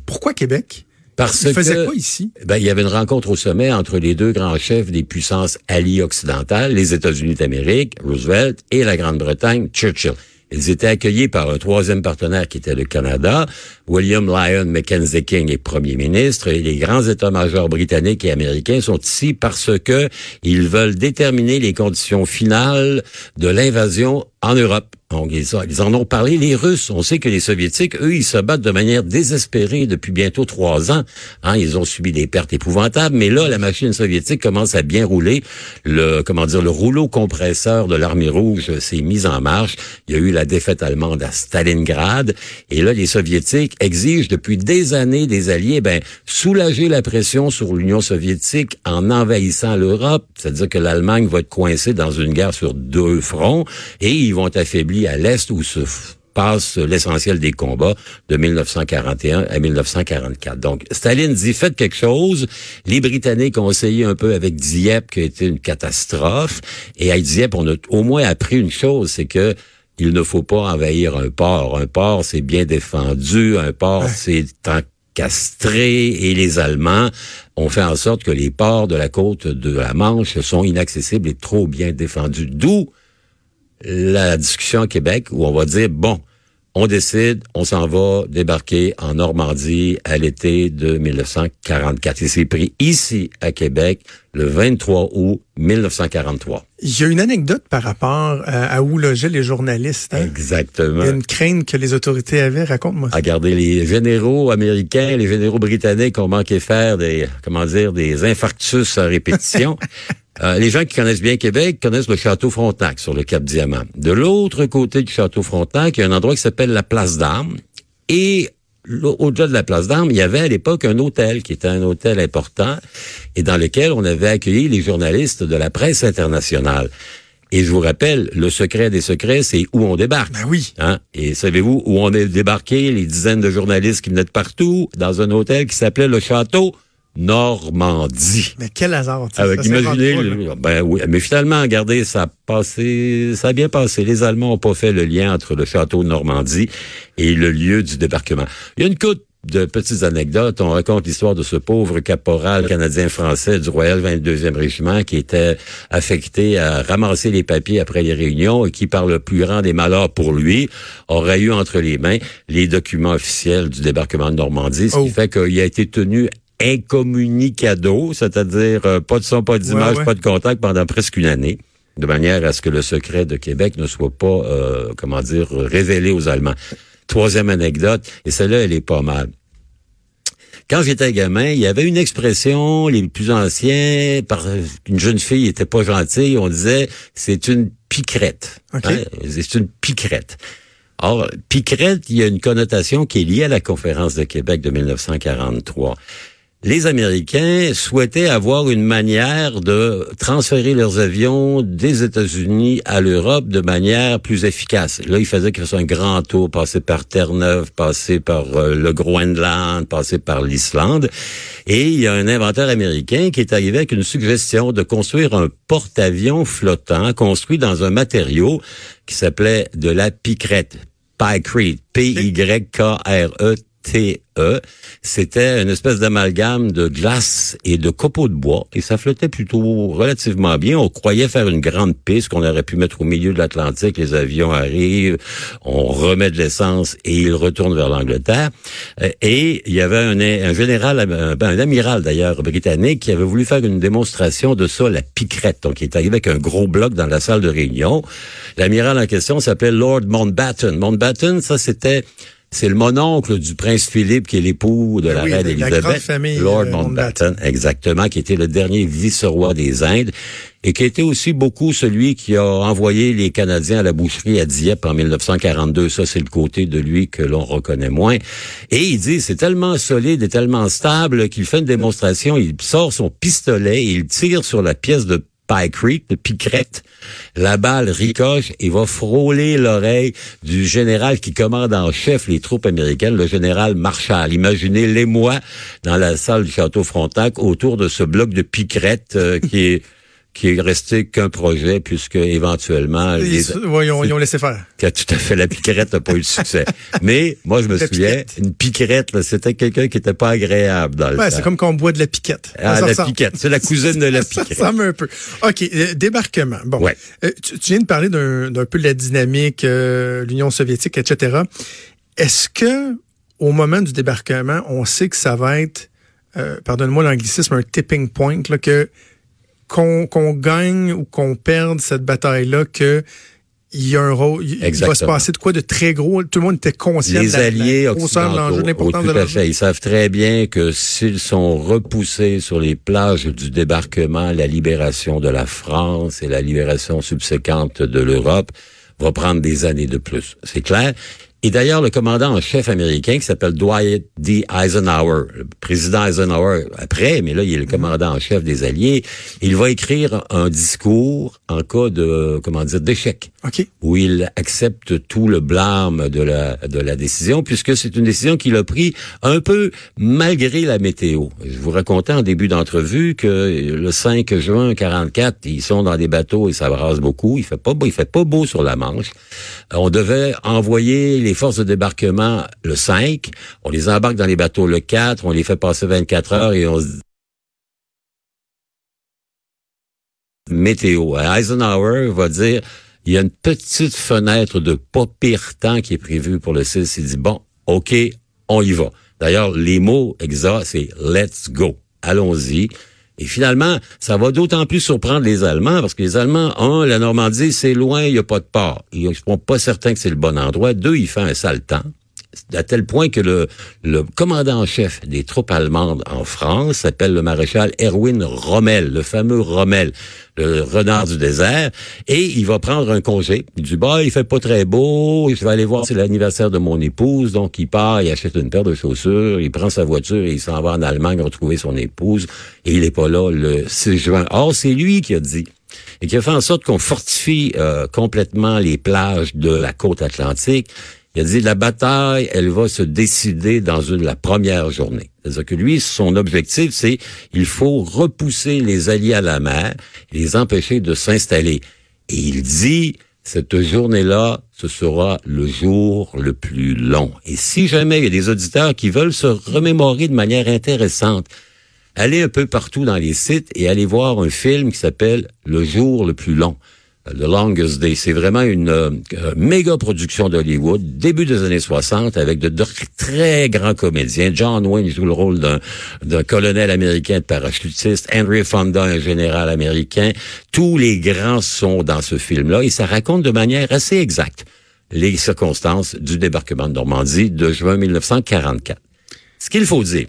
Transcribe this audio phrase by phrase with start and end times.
[0.04, 0.84] Pourquoi Québec?
[1.16, 2.32] Parce Il faisait que, quoi ici?
[2.44, 5.58] Ben, il y avait une rencontre au sommet entre les deux grands chefs des puissances
[5.68, 10.14] alliées occidentales, les États-Unis d'Amérique, Roosevelt, et la Grande-Bretagne, Churchill.
[10.54, 13.46] Ils étaient accueillis par un troisième partenaire qui était le Canada.
[13.88, 18.98] William Lyon Mackenzie King est premier ministre et les grands états-majors britanniques et américains sont
[18.98, 20.10] ici parce que
[20.42, 23.02] ils veulent déterminer les conditions finales
[23.38, 24.94] de l'invasion en Europe.
[25.12, 26.88] Donc, ils, ils en ont parlé, les Russes.
[26.88, 30.90] On sait que les Soviétiques, eux, ils se battent de manière désespérée depuis bientôt trois
[30.90, 31.02] ans.
[31.42, 35.04] Hein, ils ont subi des pertes épouvantables, mais là, la machine soviétique commence à bien
[35.04, 35.44] rouler.
[35.84, 39.76] Le, comment dire, le rouleau compresseur de l'armée rouge s'est mis en marche.
[40.08, 42.34] Il y a eu la défaite allemande à Stalingrad.
[42.70, 47.74] Et là, les Soviétiques exigent depuis des années des Alliés, ben, soulager la pression sur
[47.74, 50.24] l'Union soviétique en envahissant l'Europe.
[50.38, 53.66] C'est-à-dire que l'Allemagne va être coincée dans une guerre sur deux fronts
[54.00, 54.56] et ils vont être
[55.06, 55.80] à l'Est où se
[56.32, 57.94] passe l'essentiel des combats
[58.28, 60.58] de 1941 à 1944.
[60.58, 62.46] Donc, Staline dit, faites quelque chose.
[62.86, 66.60] Les Britanniques ont essayé un peu avec Dieppe, qui a été une catastrophe.
[66.96, 69.54] Et à Dieppe, on a au moins appris une chose, c'est que
[69.98, 71.78] il ne faut pas envahir un port.
[71.78, 73.58] Un port, c'est bien défendu.
[73.58, 76.06] Un port, c'est encastré.
[76.08, 77.08] Et les Allemands
[77.56, 81.28] ont fait en sorte que les ports de la côte de la Manche sont inaccessibles
[81.28, 82.46] et trop bien défendus.
[82.46, 82.90] D'où
[83.84, 86.20] la discussion à Québec où on va dire, bon,
[86.74, 92.22] on décide, on s'en va débarquer en Normandie à l'été de 1944.
[92.22, 94.00] Et c'est pris ici à Québec
[94.32, 96.64] le 23 août 1943.
[96.80, 100.14] Il y a une anecdote par rapport à, à où logeaient les journalistes.
[100.14, 100.24] hein?
[100.24, 101.02] Exactement.
[101.02, 102.64] Il y a une crainte que les autorités avaient.
[102.64, 103.16] Raconte-moi ça.
[103.16, 108.96] Regardez, les généraux américains, les généraux britanniques ont manqué faire des, comment dire, des infarctus
[108.96, 109.76] à répétition.
[110.42, 113.82] Euh, les gens qui connaissent bien Québec connaissent le château Frontenac sur le Cap Diamant.
[113.94, 117.16] De l'autre côté du château Frontenac, il y a un endroit qui s'appelle la Place
[117.16, 117.56] d'Armes.
[118.08, 118.50] Et
[119.02, 121.82] au-delà de la Place d'Armes, il y avait à l'époque un hôtel qui était un
[121.82, 122.76] hôtel important
[123.36, 126.90] et dans lequel on avait accueilli les journalistes de la presse internationale.
[127.52, 130.32] Et je vous rappelle, le secret des secrets, c'est où on débarque.
[130.32, 130.72] Ben oui.
[130.78, 130.98] Hein?
[131.14, 135.20] Et savez-vous où on est débarqué, les dizaines de journalistes qui venaient de partout, dans
[135.20, 136.74] un hôtel qui s'appelait le Château
[137.16, 138.54] Normandie.
[138.58, 139.28] Mais quel hasard.
[139.34, 143.68] tu Avec, imaginez, le- ben oui, mais finalement, regardez, ça a passé, ça a bien
[143.68, 144.04] passé.
[144.04, 146.68] Les Allemands n'ont pas fait le lien entre le château de Normandie
[147.18, 148.44] et le lieu du débarquement.
[148.76, 150.60] Il y a une coupe de petites anecdotes.
[150.60, 155.56] On raconte l'histoire de ce pauvre caporal canadien-français du Royal 22e Régiment qui était
[155.90, 159.72] affecté à ramasser les papiers après les réunions et qui, par le plus grand des
[159.72, 160.68] malheurs pour lui,
[161.08, 165.04] aurait eu entre les mains les documents officiels du débarquement de Normandie, ce Oh.
[165.04, 166.28] qui fait qu'il a été tenu
[166.62, 170.04] incommunicado, c'est-à-dire euh, pas de son, pas d'image, Ouais, ouais.
[170.04, 171.58] pas de contact pendant presque une année,
[171.98, 175.48] de manière à ce que le secret de Québec ne soit pas, euh, comment dire,
[175.50, 176.54] révélé aux Allemands.
[177.06, 179.28] Troisième anecdote, et celle-là, elle est pas mal.
[180.70, 184.46] quand j'étais gamin, il y avait une expression, les plus anciens, par
[184.88, 188.60] une jeune fille était pas gentille, on disait c'est une piquerette.
[188.72, 188.98] Hein?
[189.28, 190.38] C'est une piquerette.
[191.04, 194.60] Or, piquerette, il y a une connotation qui est liée à la conférence de Québec
[194.62, 195.96] de 1943
[196.64, 203.60] les Américains souhaitaient avoir une manière de transférer leurs avions des États-Unis à l'Europe de
[203.60, 205.00] manière plus efficace.
[205.06, 209.86] Là, ils faisaient qu'ils un grand tour, passer par Terre-Neuve, passer par euh, le Groenland,
[209.88, 211.08] passer par l'Islande.
[211.66, 215.34] Et il y a un inventeur américain qui est arrivé avec une suggestion de construire
[215.34, 218.60] un porte-avions flottant construit dans un matériau
[219.06, 220.78] qui s'appelait de la picrète.
[221.18, 224.60] Pycrete, P-Y-K-R-E T-E.
[225.02, 229.88] C'était une espèce d'amalgame de glace et de copeaux de bois et ça flottait plutôt
[229.88, 230.78] relativement bien.
[230.78, 233.98] On croyait faire une grande piste qu'on aurait pu mettre au milieu de l'Atlantique.
[233.98, 235.18] Les avions arrivent,
[235.64, 238.50] on remet de l'essence et ils retournent vers l'Angleterre.
[239.02, 243.44] Euh, et il y avait un, général, un, un amiral d'ailleurs britannique qui avait voulu
[243.44, 245.62] faire une démonstration de ça, la piquerette.
[245.62, 248.02] Donc il est arrivé avec un gros bloc dans la salle de réunion.
[248.56, 250.78] L'amiral en question s'appelait Lord Mountbatten.
[250.78, 252.04] Mountbatten, ça c'était
[252.52, 256.06] c'est le mononcle du prince Philippe qui est l'époux de la reine Elisabeth,
[256.38, 260.10] Lord euh, Mountbatten, exactement, qui était le dernier vice-roi des Indes
[260.62, 264.44] et qui était aussi beaucoup celui qui a envoyé les Canadiens à la boucherie à
[264.44, 265.88] Dieppe en 1942.
[265.88, 268.18] Ça, c'est le côté de lui que l'on reconnaît moins.
[268.70, 272.92] Et il dit, c'est tellement solide et tellement stable qu'il fait une démonstration, il sort
[272.92, 275.24] son pistolet et il tire sur la pièce de
[277.36, 282.64] La balle ricoche et va frôler l'oreille du général qui commande en chef les troupes
[282.64, 284.32] américaines, le général Marshall.
[284.32, 285.40] Imaginez l'émoi
[285.82, 289.82] dans la salle du château Frontenac autour de ce bloc de Picrette euh, qui est
[290.34, 294.64] qui est resté qu'un projet puisque éventuellement les, ils, ont, laissé faire.
[294.78, 296.64] Que tout à fait la piquerette n'a pas eu de succès.
[297.02, 301.18] Mais moi je me souviens, une piquerette c'était quelqu'un qui était pas agréable dans le
[301.18, 302.54] ouais, c'est comme quand on boit de la piquette.
[302.58, 304.54] Ah, la piquette, c'est la cousine de la piquette.
[304.56, 305.08] ça ressemble un peu.
[305.42, 306.60] OK, euh, débarquement.
[306.64, 306.78] Bon.
[306.78, 306.96] Ouais.
[307.24, 311.42] Euh, tu, viens de parler d'un peu de la dynamique euh, l'Union soviétique etc.
[312.16, 312.96] Est-ce que
[313.38, 315.90] au moment du débarquement, on sait que ça va être
[316.64, 318.88] pardonne-moi l'anglicisme un tipping point là que
[319.72, 323.02] qu'on gagne ou qu'on perde cette bataille-là, que
[323.74, 326.22] il y a un rôle, il va se passer de quoi de très gros.
[326.24, 329.48] Tout le monde était conscient Les de la, alliés occidentaux, l'importance de fait.
[329.48, 335.20] Ils savent très bien que s'ils sont repoussés sur les plages du débarquement, la libération
[335.20, 338.52] de la France et la libération subséquente de l'Europe
[338.98, 340.36] va prendre des années de plus.
[340.42, 340.92] C'est clair.
[341.44, 344.44] Et d'ailleurs, le commandant en chef américain qui s'appelle Dwight D.
[344.48, 349.02] Eisenhower, le président Eisenhower après, mais là, il est le commandant en chef des Alliés,
[349.40, 353.32] il va écrire un discours en cas de, comment dire, d'échec.
[353.44, 353.66] Okay.
[353.80, 358.36] Où il accepte tout le blâme de la, de la décision, puisque c'est une décision
[358.36, 361.26] qu'il a prise un peu malgré la météo.
[361.44, 366.06] Je vous racontais en début d'entrevue que le 5 juin 44, ils sont dans des
[366.06, 367.36] bateaux et ça brasse beaucoup.
[367.36, 369.10] Il fait pas beau, il fait pas beau sur la Manche.
[369.74, 373.30] On devait envoyer les forces de débarquement le 5,
[373.64, 376.66] on les embarque dans les bateaux le 4, on les fait passer 24 heures et
[376.66, 377.00] on se
[380.50, 381.16] météo.
[381.18, 382.60] Eisenhower va dire,
[383.04, 386.64] il y a une petite fenêtre de pas pire temps qui est prévue pour le
[386.64, 386.96] 6.
[386.98, 387.94] Il dit, bon, OK,
[388.48, 388.90] on y va.
[389.20, 391.78] D'ailleurs, les mots exacts, c'est let's go.
[392.02, 392.68] Allons-y.
[393.18, 396.98] Et finalement, ça va d'autant plus surprendre les Allemands parce que les Allemands, un, la
[396.98, 398.84] Normandie, c'est loin, il n'y a pas de port.
[398.92, 400.74] Ils ne sont pas certains que c'est le bon endroit.
[400.74, 401.82] Deux, il fait un sale temps
[402.54, 403.48] à tel point que le,
[404.14, 409.40] commandant en chef des troupes allemandes en France s'appelle le maréchal Erwin Rommel, le fameux
[409.40, 409.92] Rommel,
[410.36, 411.70] le renard du désert,
[412.08, 413.44] et il va prendre un congé.
[413.56, 416.58] Il dit, bah, il fait pas très beau, je vais aller voir, c'est l'anniversaire de
[416.58, 420.24] mon épouse, donc il part, il achète une paire de chaussures, il prend sa voiture
[420.24, 422.26] et il s'en va en Allemagne retrouver son épouse,
[422.64, 424.24] et il est pas là le 6 juin.
[424.30, 425.44] Or, c'est lui qui a dit
[426.00, 430.02] et qui a fait en sorte qu'on fortifie euh, complètement les plages de la côte
[430.02, 430.68] atlantique
[431.14, 435.10] il a dit la bataille, elle va se décider dans une, la première journée.
[435.22, 436.98] C'est-à-dire que lui, son objectif, c'est
[437.34, 439.74] il faut repousser les alliés à la mer,
[440.12, 441.60] les empêcher de s'installer.
[442.08, 447.12] Et il dit cette journée-là, ce sera le jour le plus long.
[447.24, 451.26] Et si jamais il y a des auditeurs qui veulent se remémorer de manière intéressante,
[451.94, 455.62] allez un peu partout dans les sites et allez voir un film qui s'appelle Le
[455.62, 456.56] jour le plus long.
[457.06, 457.94] The Longest Day.
[457.94, 458.90] C'est vraiment une euh,
[459.36, 462.64] méga production d'Hollywood, début des années 60, avec de,
[462.96, 464.30] très grands comédiens.
[464.32, 470.12] John Wayne joue le rôle d'un colonel américain de parachutiste, Henry Fonda, un général américain.
[470.52, 474.44] Tous les grands sont dans ce film-là et ça raconte de manière assez exacte
[474.92, 478.80] les circonstances du débarquement de Normandie de juin 1944.
[479.38, 480.06] Ce qu'il faut dire,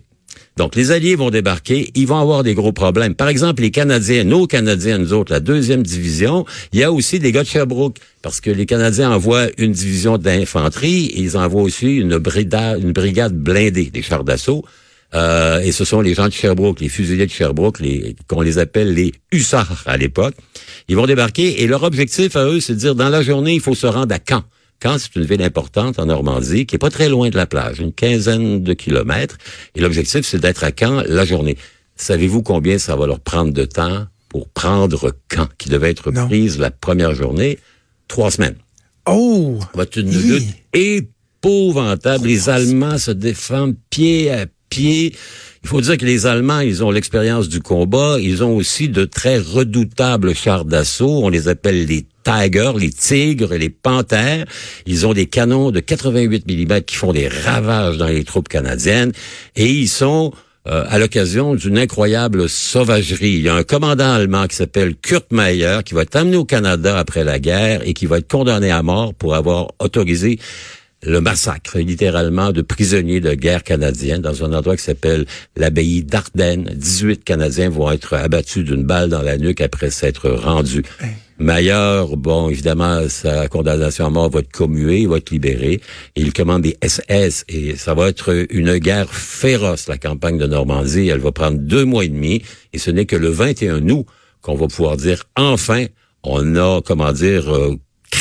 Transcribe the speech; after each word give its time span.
Donc, 0.57 0.75
les 0.75 0.91
Alliés 0.91 1.15
vont 1.15 1.31
débarquer, 1.31 1.89
ils 1.95 2.05
vont 2.05 2.19
avoir 2.19 2.43
des 2.43 2.53
gros 2.53 2.71
problèmes. 2.71 3.15
Par 3.15 3.27
exemple, 3.27 3.63
les 3.63 3.71
Canadiens, 3.71 4.23
nos 4.23 4.45
Canadiens, 4.45 4.99
nous 4.99 5.13
autres, 5.13 5.31
la 5.31 5.39
deuxième 5.39 5.81
division, 5.81 6.45
il 6.73 6.79
y 6.79 6.83
a 6.83 6.91
aussi 6.91 7.19
des 7.19 7.31
gars 7.31 7.41
de 7.41 7.47
Sherbrooke, 7.47 7.97
parce 8.21 8.39
que 8.39 8.51
les 8.51 8.67
Canadiens 8.67 9.11
envoient 9.11 9.47
une 9.57 9.71
division 9.71 10.19
d'infanterie, 10.19 11.11
ils 11.15 11.37
envoient 11.37 11.63
aussi 11.63 11.95
une 11.95 12.17
brigade, 12.17 12.83
une 12.83 12.91
brigade 12.91 13.33
blindée, 13.33 13.89
des 13.89 14.03
chars 14.03 14.23
d'assaut. 14.23 14.63
Euh, 15.15 15.59
et 15.59 15.71
ce 15.71 15.85
sont 15.85 16.01
les 16.01 16.13
gens 16.13 16.27
de 16.27 16.33
Sherbrooke, 16.33 16.79
les 16.79 16.89
fusiliers 16.89 17.25
de 17.25 17.31
Sherbrooke, 17.31 17.79
qu'on 18.27 18.41
les 18.41 18.57
appelle 18.57 18.93
les 18.93 19.13
hussards 19.31 19.83
à 19.85 19.97
l'époque. 19.97 20.35
Ils 20.87 20.95
vont 20.95 21.05
débarquer 21.05 21.63
et 21.63 21.67
leur 21.67 21.83
objectif 21.83 22.35
à 22.35 22.45
eux, 22.45 22.59
c'est 22.59 22.73
de 22.73 22.79
dire 22.79 22.95
dans 22.95 23.09
la 23.09 23.21
journée, 23.21 23.53
il 23.53 23.61
faut 23.61 23.75
se 23.75 23.87
rendre 23.87 24.13
à 24.13 24.19
Caen. 24.27 24.43
Caen, 24.83 24.97
c'est 24.97 25.15
une 25.15 25.25
ville 25.25 25.41
importante 25.41 25.99
en 25.99 26.07
Normandie 26.07 26.65
qui 26.65 26.75
est 26.75 26.79
pas 26.79 26.89
très 26.89 27.09
loin 27.09 27.29
de 27.29 27.35
la 27.35 27.45
plage, 27.45 27.79
une 27.79 27.93
quinzaine 27.93 28.63
de 28.63 28.73
kilomètres. 28.73 29.37
Et 29.75 29.81
l'objectif, 29.81 30.25
c'est 30.25 30.39
d'être 30.39 30.63
à 30.63 30.71
Caen 30.77 31.03
la 31.07 31.25
journée. 31.25 31.57
Savez-vous 31.95 32.43
combien 32.43 32.77
ça 32.77 32.95
va 32.95 33.07
leur 33.07 33.19
prendre 33.19 33.53
de 33.53 33.65
temps 33.65 34.05
pour 34.29 34.49
prendre 34.49 35.13
Caen, 35.31 35.47
qui 35.57 35.69
devait 35.69 35.91
être 35.91 36.11
prise 36.11 36.59
la 36.59 36.71
première 36.71 37.13
journée? 37.13 37.59
Trois 38.07 38.31
semaines. 38.31 38.55
Oh! 39.07 39.59
Va 39.73 39.85
une 39.95 40.11
lutte 40.11 40.55
épouvantable. 40.73 42.27
Les 42.27 42.49
Allemands 42.49 42.97
se 42.97 43.11
défendent 43.11 43.75
pied 43.89 44.31
à 44.31 44.45
il 44.79 45.11
faut 45.65 45.81
dire 45.81 45.97
que 45.97 46.05
les 46.05 46.25
Allemands, 46.25 46.59
ils 46.59 46.83
ont 46.83 46.91
l'expérience 46.91 47.49
du 47.49 47.61
combat. 47.61 48.17
Ils 48.19 48.43
ont 48.43 48.55
aussi 48.55 48.89
de 48.89 49.05
très 49.05 49.37
redoutables 49.37 50.33
chars 50.33 50.65
d'assaut. 50.65 51.21
On 51.23 51.29
les 51.29 51.47
appelle 51.47 51.85
les 51.85 52.05
Tigers, 52.23 52.73
les 52.79 52.91
tigres 52.91 53.53
les 53.55 53.69
panthères. 53.69 54.45
Ils 54.85 55.05
ont 55.05 55.13
des 55.13 55.25
canons 55.25 55.71
de 55.71 55.79
88 55.79 56.45
mm 56.47 56.81
qui 56.81 56.95
font 56.95 57.13
des 57.13 57.27
ravages 57.27 57.97
dans 57.97 58.07
les 58.07 58.23
troupes 58.23 58.49
canadiennes. 58.49 59.11
Et 59.55 59.69
ils 59.69 59.89
sont 59.89 60.31
euh, 60.65 60.85
à 60.87 60.97
l'occasion 60.97 61.55
d'une 61.55 61.77
incroyable 61.77 62.47
sauvagerie. 62.47 63.33
Il 63.33 63.41
y 63.41 63.49
a 63.49 63.55
un 63.55 63.63
commandant 63.63 64.13
allemand 64.13 64.47
qui 64.47 64.55
s'appelle 64.55 64.95
Kurt 64.95 65.25
Meyer 65.31 65.79
qui 65.83 65.93
va 65.93 66.03
être 66.03 66.15
amené 66.15 66.37
au 66.37 66.45
Canada 66.45 66.97
après 66.97 67.25
la 67.25 67.39
guerre 67.39 67.81
et 67.85 67.93
qui 67.93 68.05
va 68.05 68.19
être 68.19 68.31
condamné 68.31 68.71
à 68.71 68.81
mort 68.81 69.13
pour 69.13 69.35
avoir 69.35 69.67
autorisé 69.79 70.39
le 71.05 71.21
massacre, 71.21 71.79
littéralement, 71.79 72.51
de 72.51 72.61
prisonniers 72.61 73.19
de 73.19 73.33
guerre 73.33 73.63
canadiens 73.63 74.19
dans 74.19 74.43
un 74.43 74.53
endroit 74.53 74.77
qui 74.77 74.83
s'appelle 74.83 75.25
l'abbaye 75.55 76.03
d'Ardennes. 76.03 76.69
18 76.73 77.23
Canadiens 77.23 77.69
vont 77.69 77.91
être 77.91 78.13
abattus 78.13 78.63
d'une 78.63 78.83
balle 78.83 79.09
dans 79.09 79.21
la 79.21 79.37
nuque 79.37 79.61
après 79.61 79.89
s'être 79.89 80.29
rendus. 80.29 80.83
Maillard, 81.39 82.15
bon, 82.15 82.49
évidemment, 82.49 83.01
sa 83.09 83.47
condamnation 83.47 84.05
à 84.05 84.09
mort 84.09 84.29
va 84.29 84.39
être 84.39 84.51
commuée, 84.51 85.01
il 85.01 85.07
va 85.07 85.17
être 85.17 85.31
libéré. 85.31 85.81
il 86.15 86.31
commande 86.31 86.61
des 86.61 86.77
SS 86.81 87.43
et 87.49 87.75
ça 87.75 87.93
va 87.93 88.09
être 88.09 88.45
une 88.51 88.77
guerre 88.77 89.13
féroce, 89.13 89.87
la 89.87 89.97
campagne 89.97 90.37
de 90.37 90.45
Normandie. 90.45 91.09
Elle 91.09 91.19
va 91.19 91.31
prendre 91.31 91.57
deux 91.57 91.85
mois 91.85 92.05
et 92.05 92.09
demi 92.09 92.43
et 92.71 92.77
ce 92.77 92.91
n'est 92.91 93.05
que 93.05 93.15
le 93.15 93.29
21 93.29 93.89
août 93.89 94.05
qu'on 94.41 94.55
va 94.55 94.67
pouvoir 94.67 94.97
dire 94.97 95.23
enfin 95.35 95.85
on 96.23 96.55
a, 96.55 96.81
comment 96.81 97.11
dire, 97.11 97.53
euh, 97.53 97.75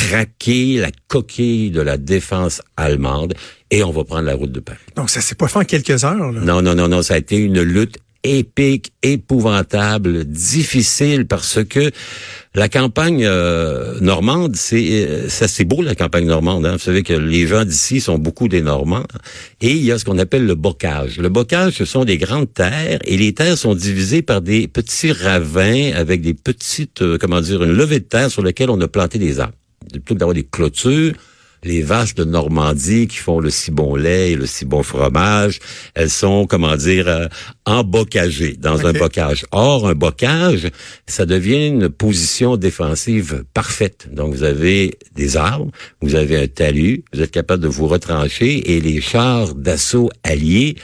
craquer 0.07 0.77
la 0.77 0.91
coquille 1.07 1.71
de 1.71 1.81
la 1.81 1.97
défense 1.97 2.61
allemande 2.77 3.33
et 3.71 3.83
on 3.83 3.91
va 3.91 4.03
prendre 4.03 4.25
la 4.25 4.35
route 4.35 4.51
de 4.51 4.59
Paris. 4.59 4.79
Donc 4.95 5.09
ça 5.09 5.21
s'est 5.21 5.35
pas 5.35 5.47
fait 5.47 5.59
en 5.59 5.63
quelques 5.63 6.03
heures. 6.03 6.31
Là. 6.31 6.41
Non, 6.41 6.61
non, 6.61 6.75
non, 6.75 6.87
non, 6.87 7.01
ça 7.01 7.15
a 7.15 7.17
été 7.17 7.37
une 7.37 7.61
lutte 7.61 7.97
épique, 8.23 8.93
épouvantable, 9.01 10.23
difficile 10.25 11.27
parce 11.27 11.63
que 11.63 11.91
la 12.55 12.69
campagne 12.69 13.25
euh, 13.25 13.99
normande, 13.99 14.55
c'est 14.55 15.05
euh, 15.07 15.27
ça 15.27 15.47
c'est 15.47 15.65
beau 15.65 15.81
la 15.81 15.95
campagne 15.95 16.25
normande. 16.25 16.65
Hein? 16.65 16.73
Vous 16.73 16.79
savez 16.79 17.03
que 17.03 17.13
les 17.13 17.47
gens 17.47 17.65
d'ici 17.65 17.99
sont 17.99 18.17
beaucoup 18.17 18.47
des 18.47 18.61
Normands. 18.61 19.05
Et 19.59 19.71
il 19.71 19.83
y 19.83 19.91
a 19.91 19.97
ce 19.97 20.05
qu'on 20.05 20.19
appelle 20.19 20.45
le 20.45 20.55
bocage. 20.55 21.17
Le 21.17 21.29
bocage, 21.29 21.73
ce 21.73 21.85
sont 21.85 22.05
des 22.05 22.17
grandes 22.17 22.53
terres 22.53 22.99
et 23.05 23.17
les 23.17 23.33
terres 23.33 23.57
sont 23.57 23.75
divisées 23.75 24.21
par 24.21 24.41
des 24.41 24.67
petits 24.67 25.11
ravins 25.11 25.91
avec 25.93 26.21
des 26.21 26.33
petites, 26.33 27.01
euh, 27.01 27.17
comment 27.19 27.41
dire, 27.41 27.63
une 27.63 27.73
levée 27.73 27.99
de 27.99 28.05
terre 28.05 28.31
sur 28.31 28.43
lesquelles 28.43 28.69
on 28.69 28.79
a 28.79 28.87
planté 28.87 29.19
des 29.19 29.39
arbres 29.39 29.55
plutôt 29.91 30.15
d'avoir 30.15 30.33
des 30.33 30.43
clôtures, 30.43 31.13
les 31.63 31.81
vaches 31.81 32.15
de 32.15 32.23
Normandie 32.23 33.07
qui 33.07 33.17
font 33.17 33.39
le 33.39 33.49
si 33.49 33.71
bon 33.71 33.95
lait 33.95 34.31
et 34.31 34.35
le 34.35 34.45
si 34.45 34.65
bon 34.65 34.83
fromage, 34.83 35.59
elles 35.95 36.09
sont, 36.09 36.45
comment 36.45 36.75
dire, 36.75 37.07
euh, 37.07 37.27
embocagées 37.65 38.57
dans 38.59 38.85
un 38.85 38.93
bocage. 38.93 39.45
Or, 39.51 39.87
un 39.87 39.95
bocage, 39.95 40.69
ça 41.07 41.25
devient 41.25 41.67
une 41.67 41.89
position 41.89 42.57
défensive 42.57 43.43
parfaite. 43.53 44.09
Donc, 44.11 44.33
vous 44.33 44.43
avez 44.43 44.97
des 45.15 45.37
arbres, 45.37 45.71
vous 46.01 46.15
avez 46.15 46.37
un 46.37 46.47
talus, 46.47 47.03
vous 47.13 47.21
êtes 47.21 47.31
capable 47.31 47.63
de 47.63 47.69
vous 47.69 47.87
retrancher 47.87 48.73
et 48.73 48.81
les 48.81 49.01
chars 49.01 49.55
d'assaut 49.55 50.09
alliés 50.23 50.75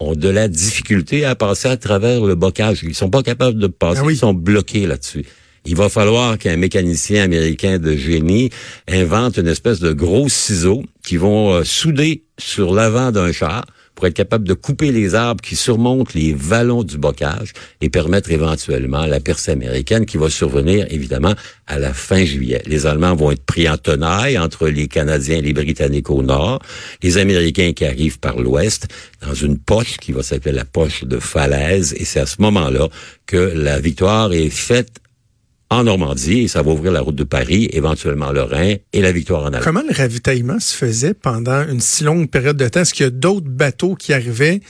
ont 0.00 0.14
de 0.14 0.28
la 0.28 0.46
difficulté 0.46 1.24
à 1.24 1.34
passer 1.34 1.68
à 1.68 1.76
travers 1.76 2.24
le 2.24 2.36
bocage. 2.36 2.82
Ils 2.84 2.94
sont 2.94 3.10
pas 3.10 3.22
capables 3.22 3.58
de 3.58 3.66
passer, 3.66 4.02
ah 4.04 4.10
ils 4.10 4.16
sont 4.16 4.34
bloqués 4.34 4.86
là-dessus 4.86 5.24
il 5.68 5.76
va 5.76 5.90
falloir 5.90 6.38
qu'un 6.38 6.56
mécanicien 6.56 7.24
américain 7.24 7.78
de 7.78 7.94
génie 7.94 8.48
invente 8.88 9.36
une 9.36 9.48
espèce 9.48 9.80
de 9.80 9.92
gros 9.92 10.28
ciseaux 10.30 10.82
qui 11.04 11.18
vont 11.18 11.52
euh, 11.52 11.62
souder 11.62 12.22
sur 12.38 12.72
l'avant 12.72 13.12
d'un 13.12 13.32
char 13.32 13.66
pour 13.94 14.06
être 14.06 14.14
capable 14.14 14.48
de 14.48 14.54
couper 14.54 14.92
les 14.92 15.14
arbres 15.14 15.42
qui 15.42 15.56
surmontent 15.56 16.12
les 16.14 16.32
vallons 16.32 16.84
du 16.84 16.96
bocage 16.96 17.52
et 17.82 17.90
permettre 17.90 18.30
éventuellement 18.30 19.04
la 19.04 19.20
percée 19.20 19.50
américaine 19.50 20.06
qui 20.06 20.16
va 20.16 20.30
survenir 20.30 20.86
évidemment 20.88 21.34
à 21.66 21.78
la 21.78 21.92
fin 21.92 22.24
juillet. 22.24 22.62
Les 22.64 22.86
Allemands 22.86 23.16
vont 23.16 23.32
être 23.32 23.44
pris 23.44 23.68
en 23.68 23.76
tenaille 23.76 24.38
entre 24.38 24.68
les 24.68 24.88
Canadiens 24.88 25.38
et 25.38 25.42
les 25.42 25.52
Britanniques 25.52 26.10
au 26.10 26.22
nord, 26.22 26.60
les 27.02 27.18
Américains 27.18 27.72
qui 27.72 27.84
arrivent 27.84 28.20
par 28.20 28.38
l'ouest 28.38 28.86
dans 29.20 29.34
une 29.34 29.58
poche 29.58 29.98
qui 29.98 30.12
va 30.12 30.22
s'appeler 30.22 30.54
la 30.54 30.64
poche 30.64 31.04
de 31.04 31.18
falaise 31.18 31.92
et 31.98 32.04
c'est 32.06 32.20
à 32.20 32.26
ce 32.26 32.40
moment-là 32.40 32.88
que 33.26 33.36
la 33.36 33.80
victoire 33.80 34.32
est 34.32 34.48
faite 34.48 35.00
en 35.70 35.84
Normandie 35.84 36.40
et 36.40 36.48
ça 36.48 36.62
va 36.62 36.72
ouvrir 36.72 36.92
la 36.92 37.00
route 37.00 37.14
de 37.14 37.24
Paris, 37.24 37.68
éventuellement 37.72 38.32
le 38.32 38.42
Rhin 38.42 38.76
et 38.92 39.02
la 39.02 39.12
victoire 39.12 39.42
en 39.42 39.46
Allemagne. 39.46 39.62
Comment 39.64 39.82
le 39.86 39.94
ravitaillement 39.94 40.60
se 40.60 40.74
faisait 40.74 41.14
pendant 41.14 41.66
une 41.68 41.80
si 41.80 42.04
longue 42.04 42.30
période 42.30 42.56
de 42.56 42.68
temps? 42.68 42.80
Est-ce 42.80 42.94
qu'il 42.94 43.04
y 43.04 43.06
a 43.06 43.10
d'autres 43.10 43.48
bateaux 43.48 43.94
qui 43.94 44.12
arrivaient 44.12 44.60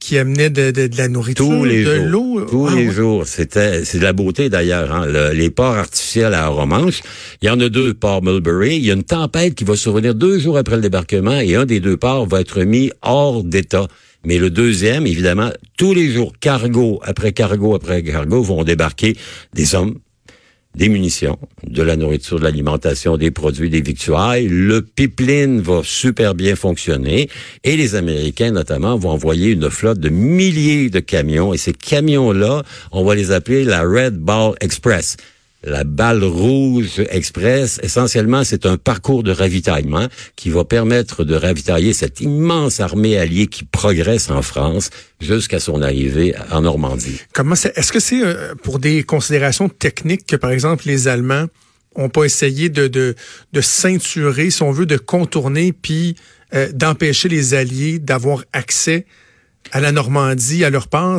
qui 0.00 0.18
amenaient 0.18 0.50
de, 0.50 0.72
de, 0.72 0.90
la 0.96 1.06
nourriture, 1.06 1.46
tous 1.46 1.64
les 1.64 1.84
de 1.84 1.92
l'eau? 1.92 2.44
Tous 2.46 2.66
ah 2.66 2.74
les 2.74 2.90
jours. 2.90 3.24
C'était, 3.24 3.84
c'est 3.84 3.98
de 3.98 4.02
la 4.02 4.12
beauté 4.12 4.50
d'ailleurs. 4.50 4.92
Hein? 4.92 5.06
les 5.32 5.48
ports 5.48 5.76
artificiels 5.76 6.34
à 6.34 6.48
Romanche, 6.48 7.02
il 7.40 7.46
y 7.46 7.50
en 7.50 7.60
a 7.60 7.68
deux, 7.68 7.94
port 7.94 8.20
Mulberry. 8.20 8.78
Il 8.78 8.84
y 8.84 8.90
a 8.90 8.94
une 8.94 9.04
tempête 9.04 9.54
qui 9.54 9.62
va 9.62 9.76
survenir 9.76 10.16
deux 10.16 10.40
jours 10.40 10.58
après 10.58 10.74
le 10.74 10.82
débarquement 10.82 11.38
et 11.38 11.54
un 11.54 11.66
des 11.66 11.78
deux 11.78 11.96
ports 11.96 12.26
va 12.26 12.40
être 12.40 12.62
mis 12.62 12.90
hors 13.02 13.44
d'état. 13.44 13.86
Mais 14.24 14.38
le 14.38 14.50
deuxième, 14.50 15.06
évidemment, 15.06 15.50
tous 15.76 15.94
les 15.94 16.10
jours, 16.10 16.32
cargo 16.40 17.00
après 17.04 17.32
cargo 17.32 17.76
après 17.76 18.02
cargo 18.02 18.42
vont 18.42 18.64
débarquer 18.64 19.16
des 19.54 19.74
hommes, 19.76 19.98
des 20.74 20.88
munitions, 20.88 21.38
de 21.66 21.82
la 21.82 21.96
nourriture, 21.96 22.38
de 22.38 22.44
l'alimentation, 22.44 23.16
des 23.16 23.30
produits, 23.30 23.70
des 23.70 23.80
victuailles. 23.80 24.48
Le 24.48 24.82
pipeline 24.82 25.60
va 25.60 25.82
super 25.84 26.34
bien 26.34 26.56
fonctionner 26.56 27.28
et 27.64 27.76
les 27.76 27.94
Américains 27.94 28.52
notamment 28.52 28.96
vont 28.96 29.10
envoyer 29.10 29.50
une 29.50 29.70
flotte 29.70 30.00
de 30.00 30.08
milliers 30.08 30.90
de 30.90 31.00
camions 31.00 31.52
et 31.52 31.58
ces 31.58 31.72
camions-là, 31.72 32.62
on 32.90 33.04
va 33.04 33.14
les 33.14 33.32
appeler 33.32 33.64
la 33.64 33.82
Red 33.82 34.16
Ball 34.18 34.54
Express 34.60 35.16
la 35.64 35.84
balle 35.84 36.24
rouge 36.24 37.02
express, 37.10 37.78
essentiellement, 37.82 38.44
c'est 38.44 38.66
un 38.66 38.76
parcours 38.76 39.22
de 39.22 39.30
ravitaillement 39.30 40.08
qui 40.36 40.50
va 40.50 40.64
permettre 40.64 41.24
de 41.24 41.34
ravitailler 41.34 41.92
cette 41.92 42.20
immense 42.20 42.80
armée 42.80 43.16
alliée 43.16 43.46
qui 43.46 43.64
progresse 43.64 44.30
en 44.30 44.42
France 44.42 44.90
jusqu'à 45.20 45.60
son 45.60 45.82
arrivée 45.82 46.34
en 46.50 46.62
Normandie. 46.62 47.20
Comment 47.32 47.54
est-ce 47.54 47.92
que 47.92 48.00
c'est 48.00 48.22
euh, 48.22 48.54
pour 48.62 48.78
des 48.78 49.02
considérations 49.04 49.68
techniques 49.68 50.26
que, 50.26 50.36
par 50.36 50.50
exemple, 50.50 50.84
les 50.86 51.08
Allemands 51.08 51.46
ont 51.94 52.08
pas 52.08 52.24
essayé 52.24 52.68
de, 52.68 52.88
de, 52.88 53.14
de 53.52 53.60
ceinturer, 53.60 54.50
si 54.50 54.62
on 54.62 54.72
veut, 54.72 54.86
de 54.86 54.96
contourner, 54.96 55.72
puis 55.72 56.16
euh, 56.54 56.68
d'empêcher 56.72 57.28
les 57.28 57.54
Alliés 57.54 57.98
d'avoir 57.98 58.44
accès 58.52 59.06
à 59.70 59.80
la 59.80 59.92
Normandie, 59.92 60.64
à 60.64 60.70
leur 60.70 60.88
part, 60.88 61.18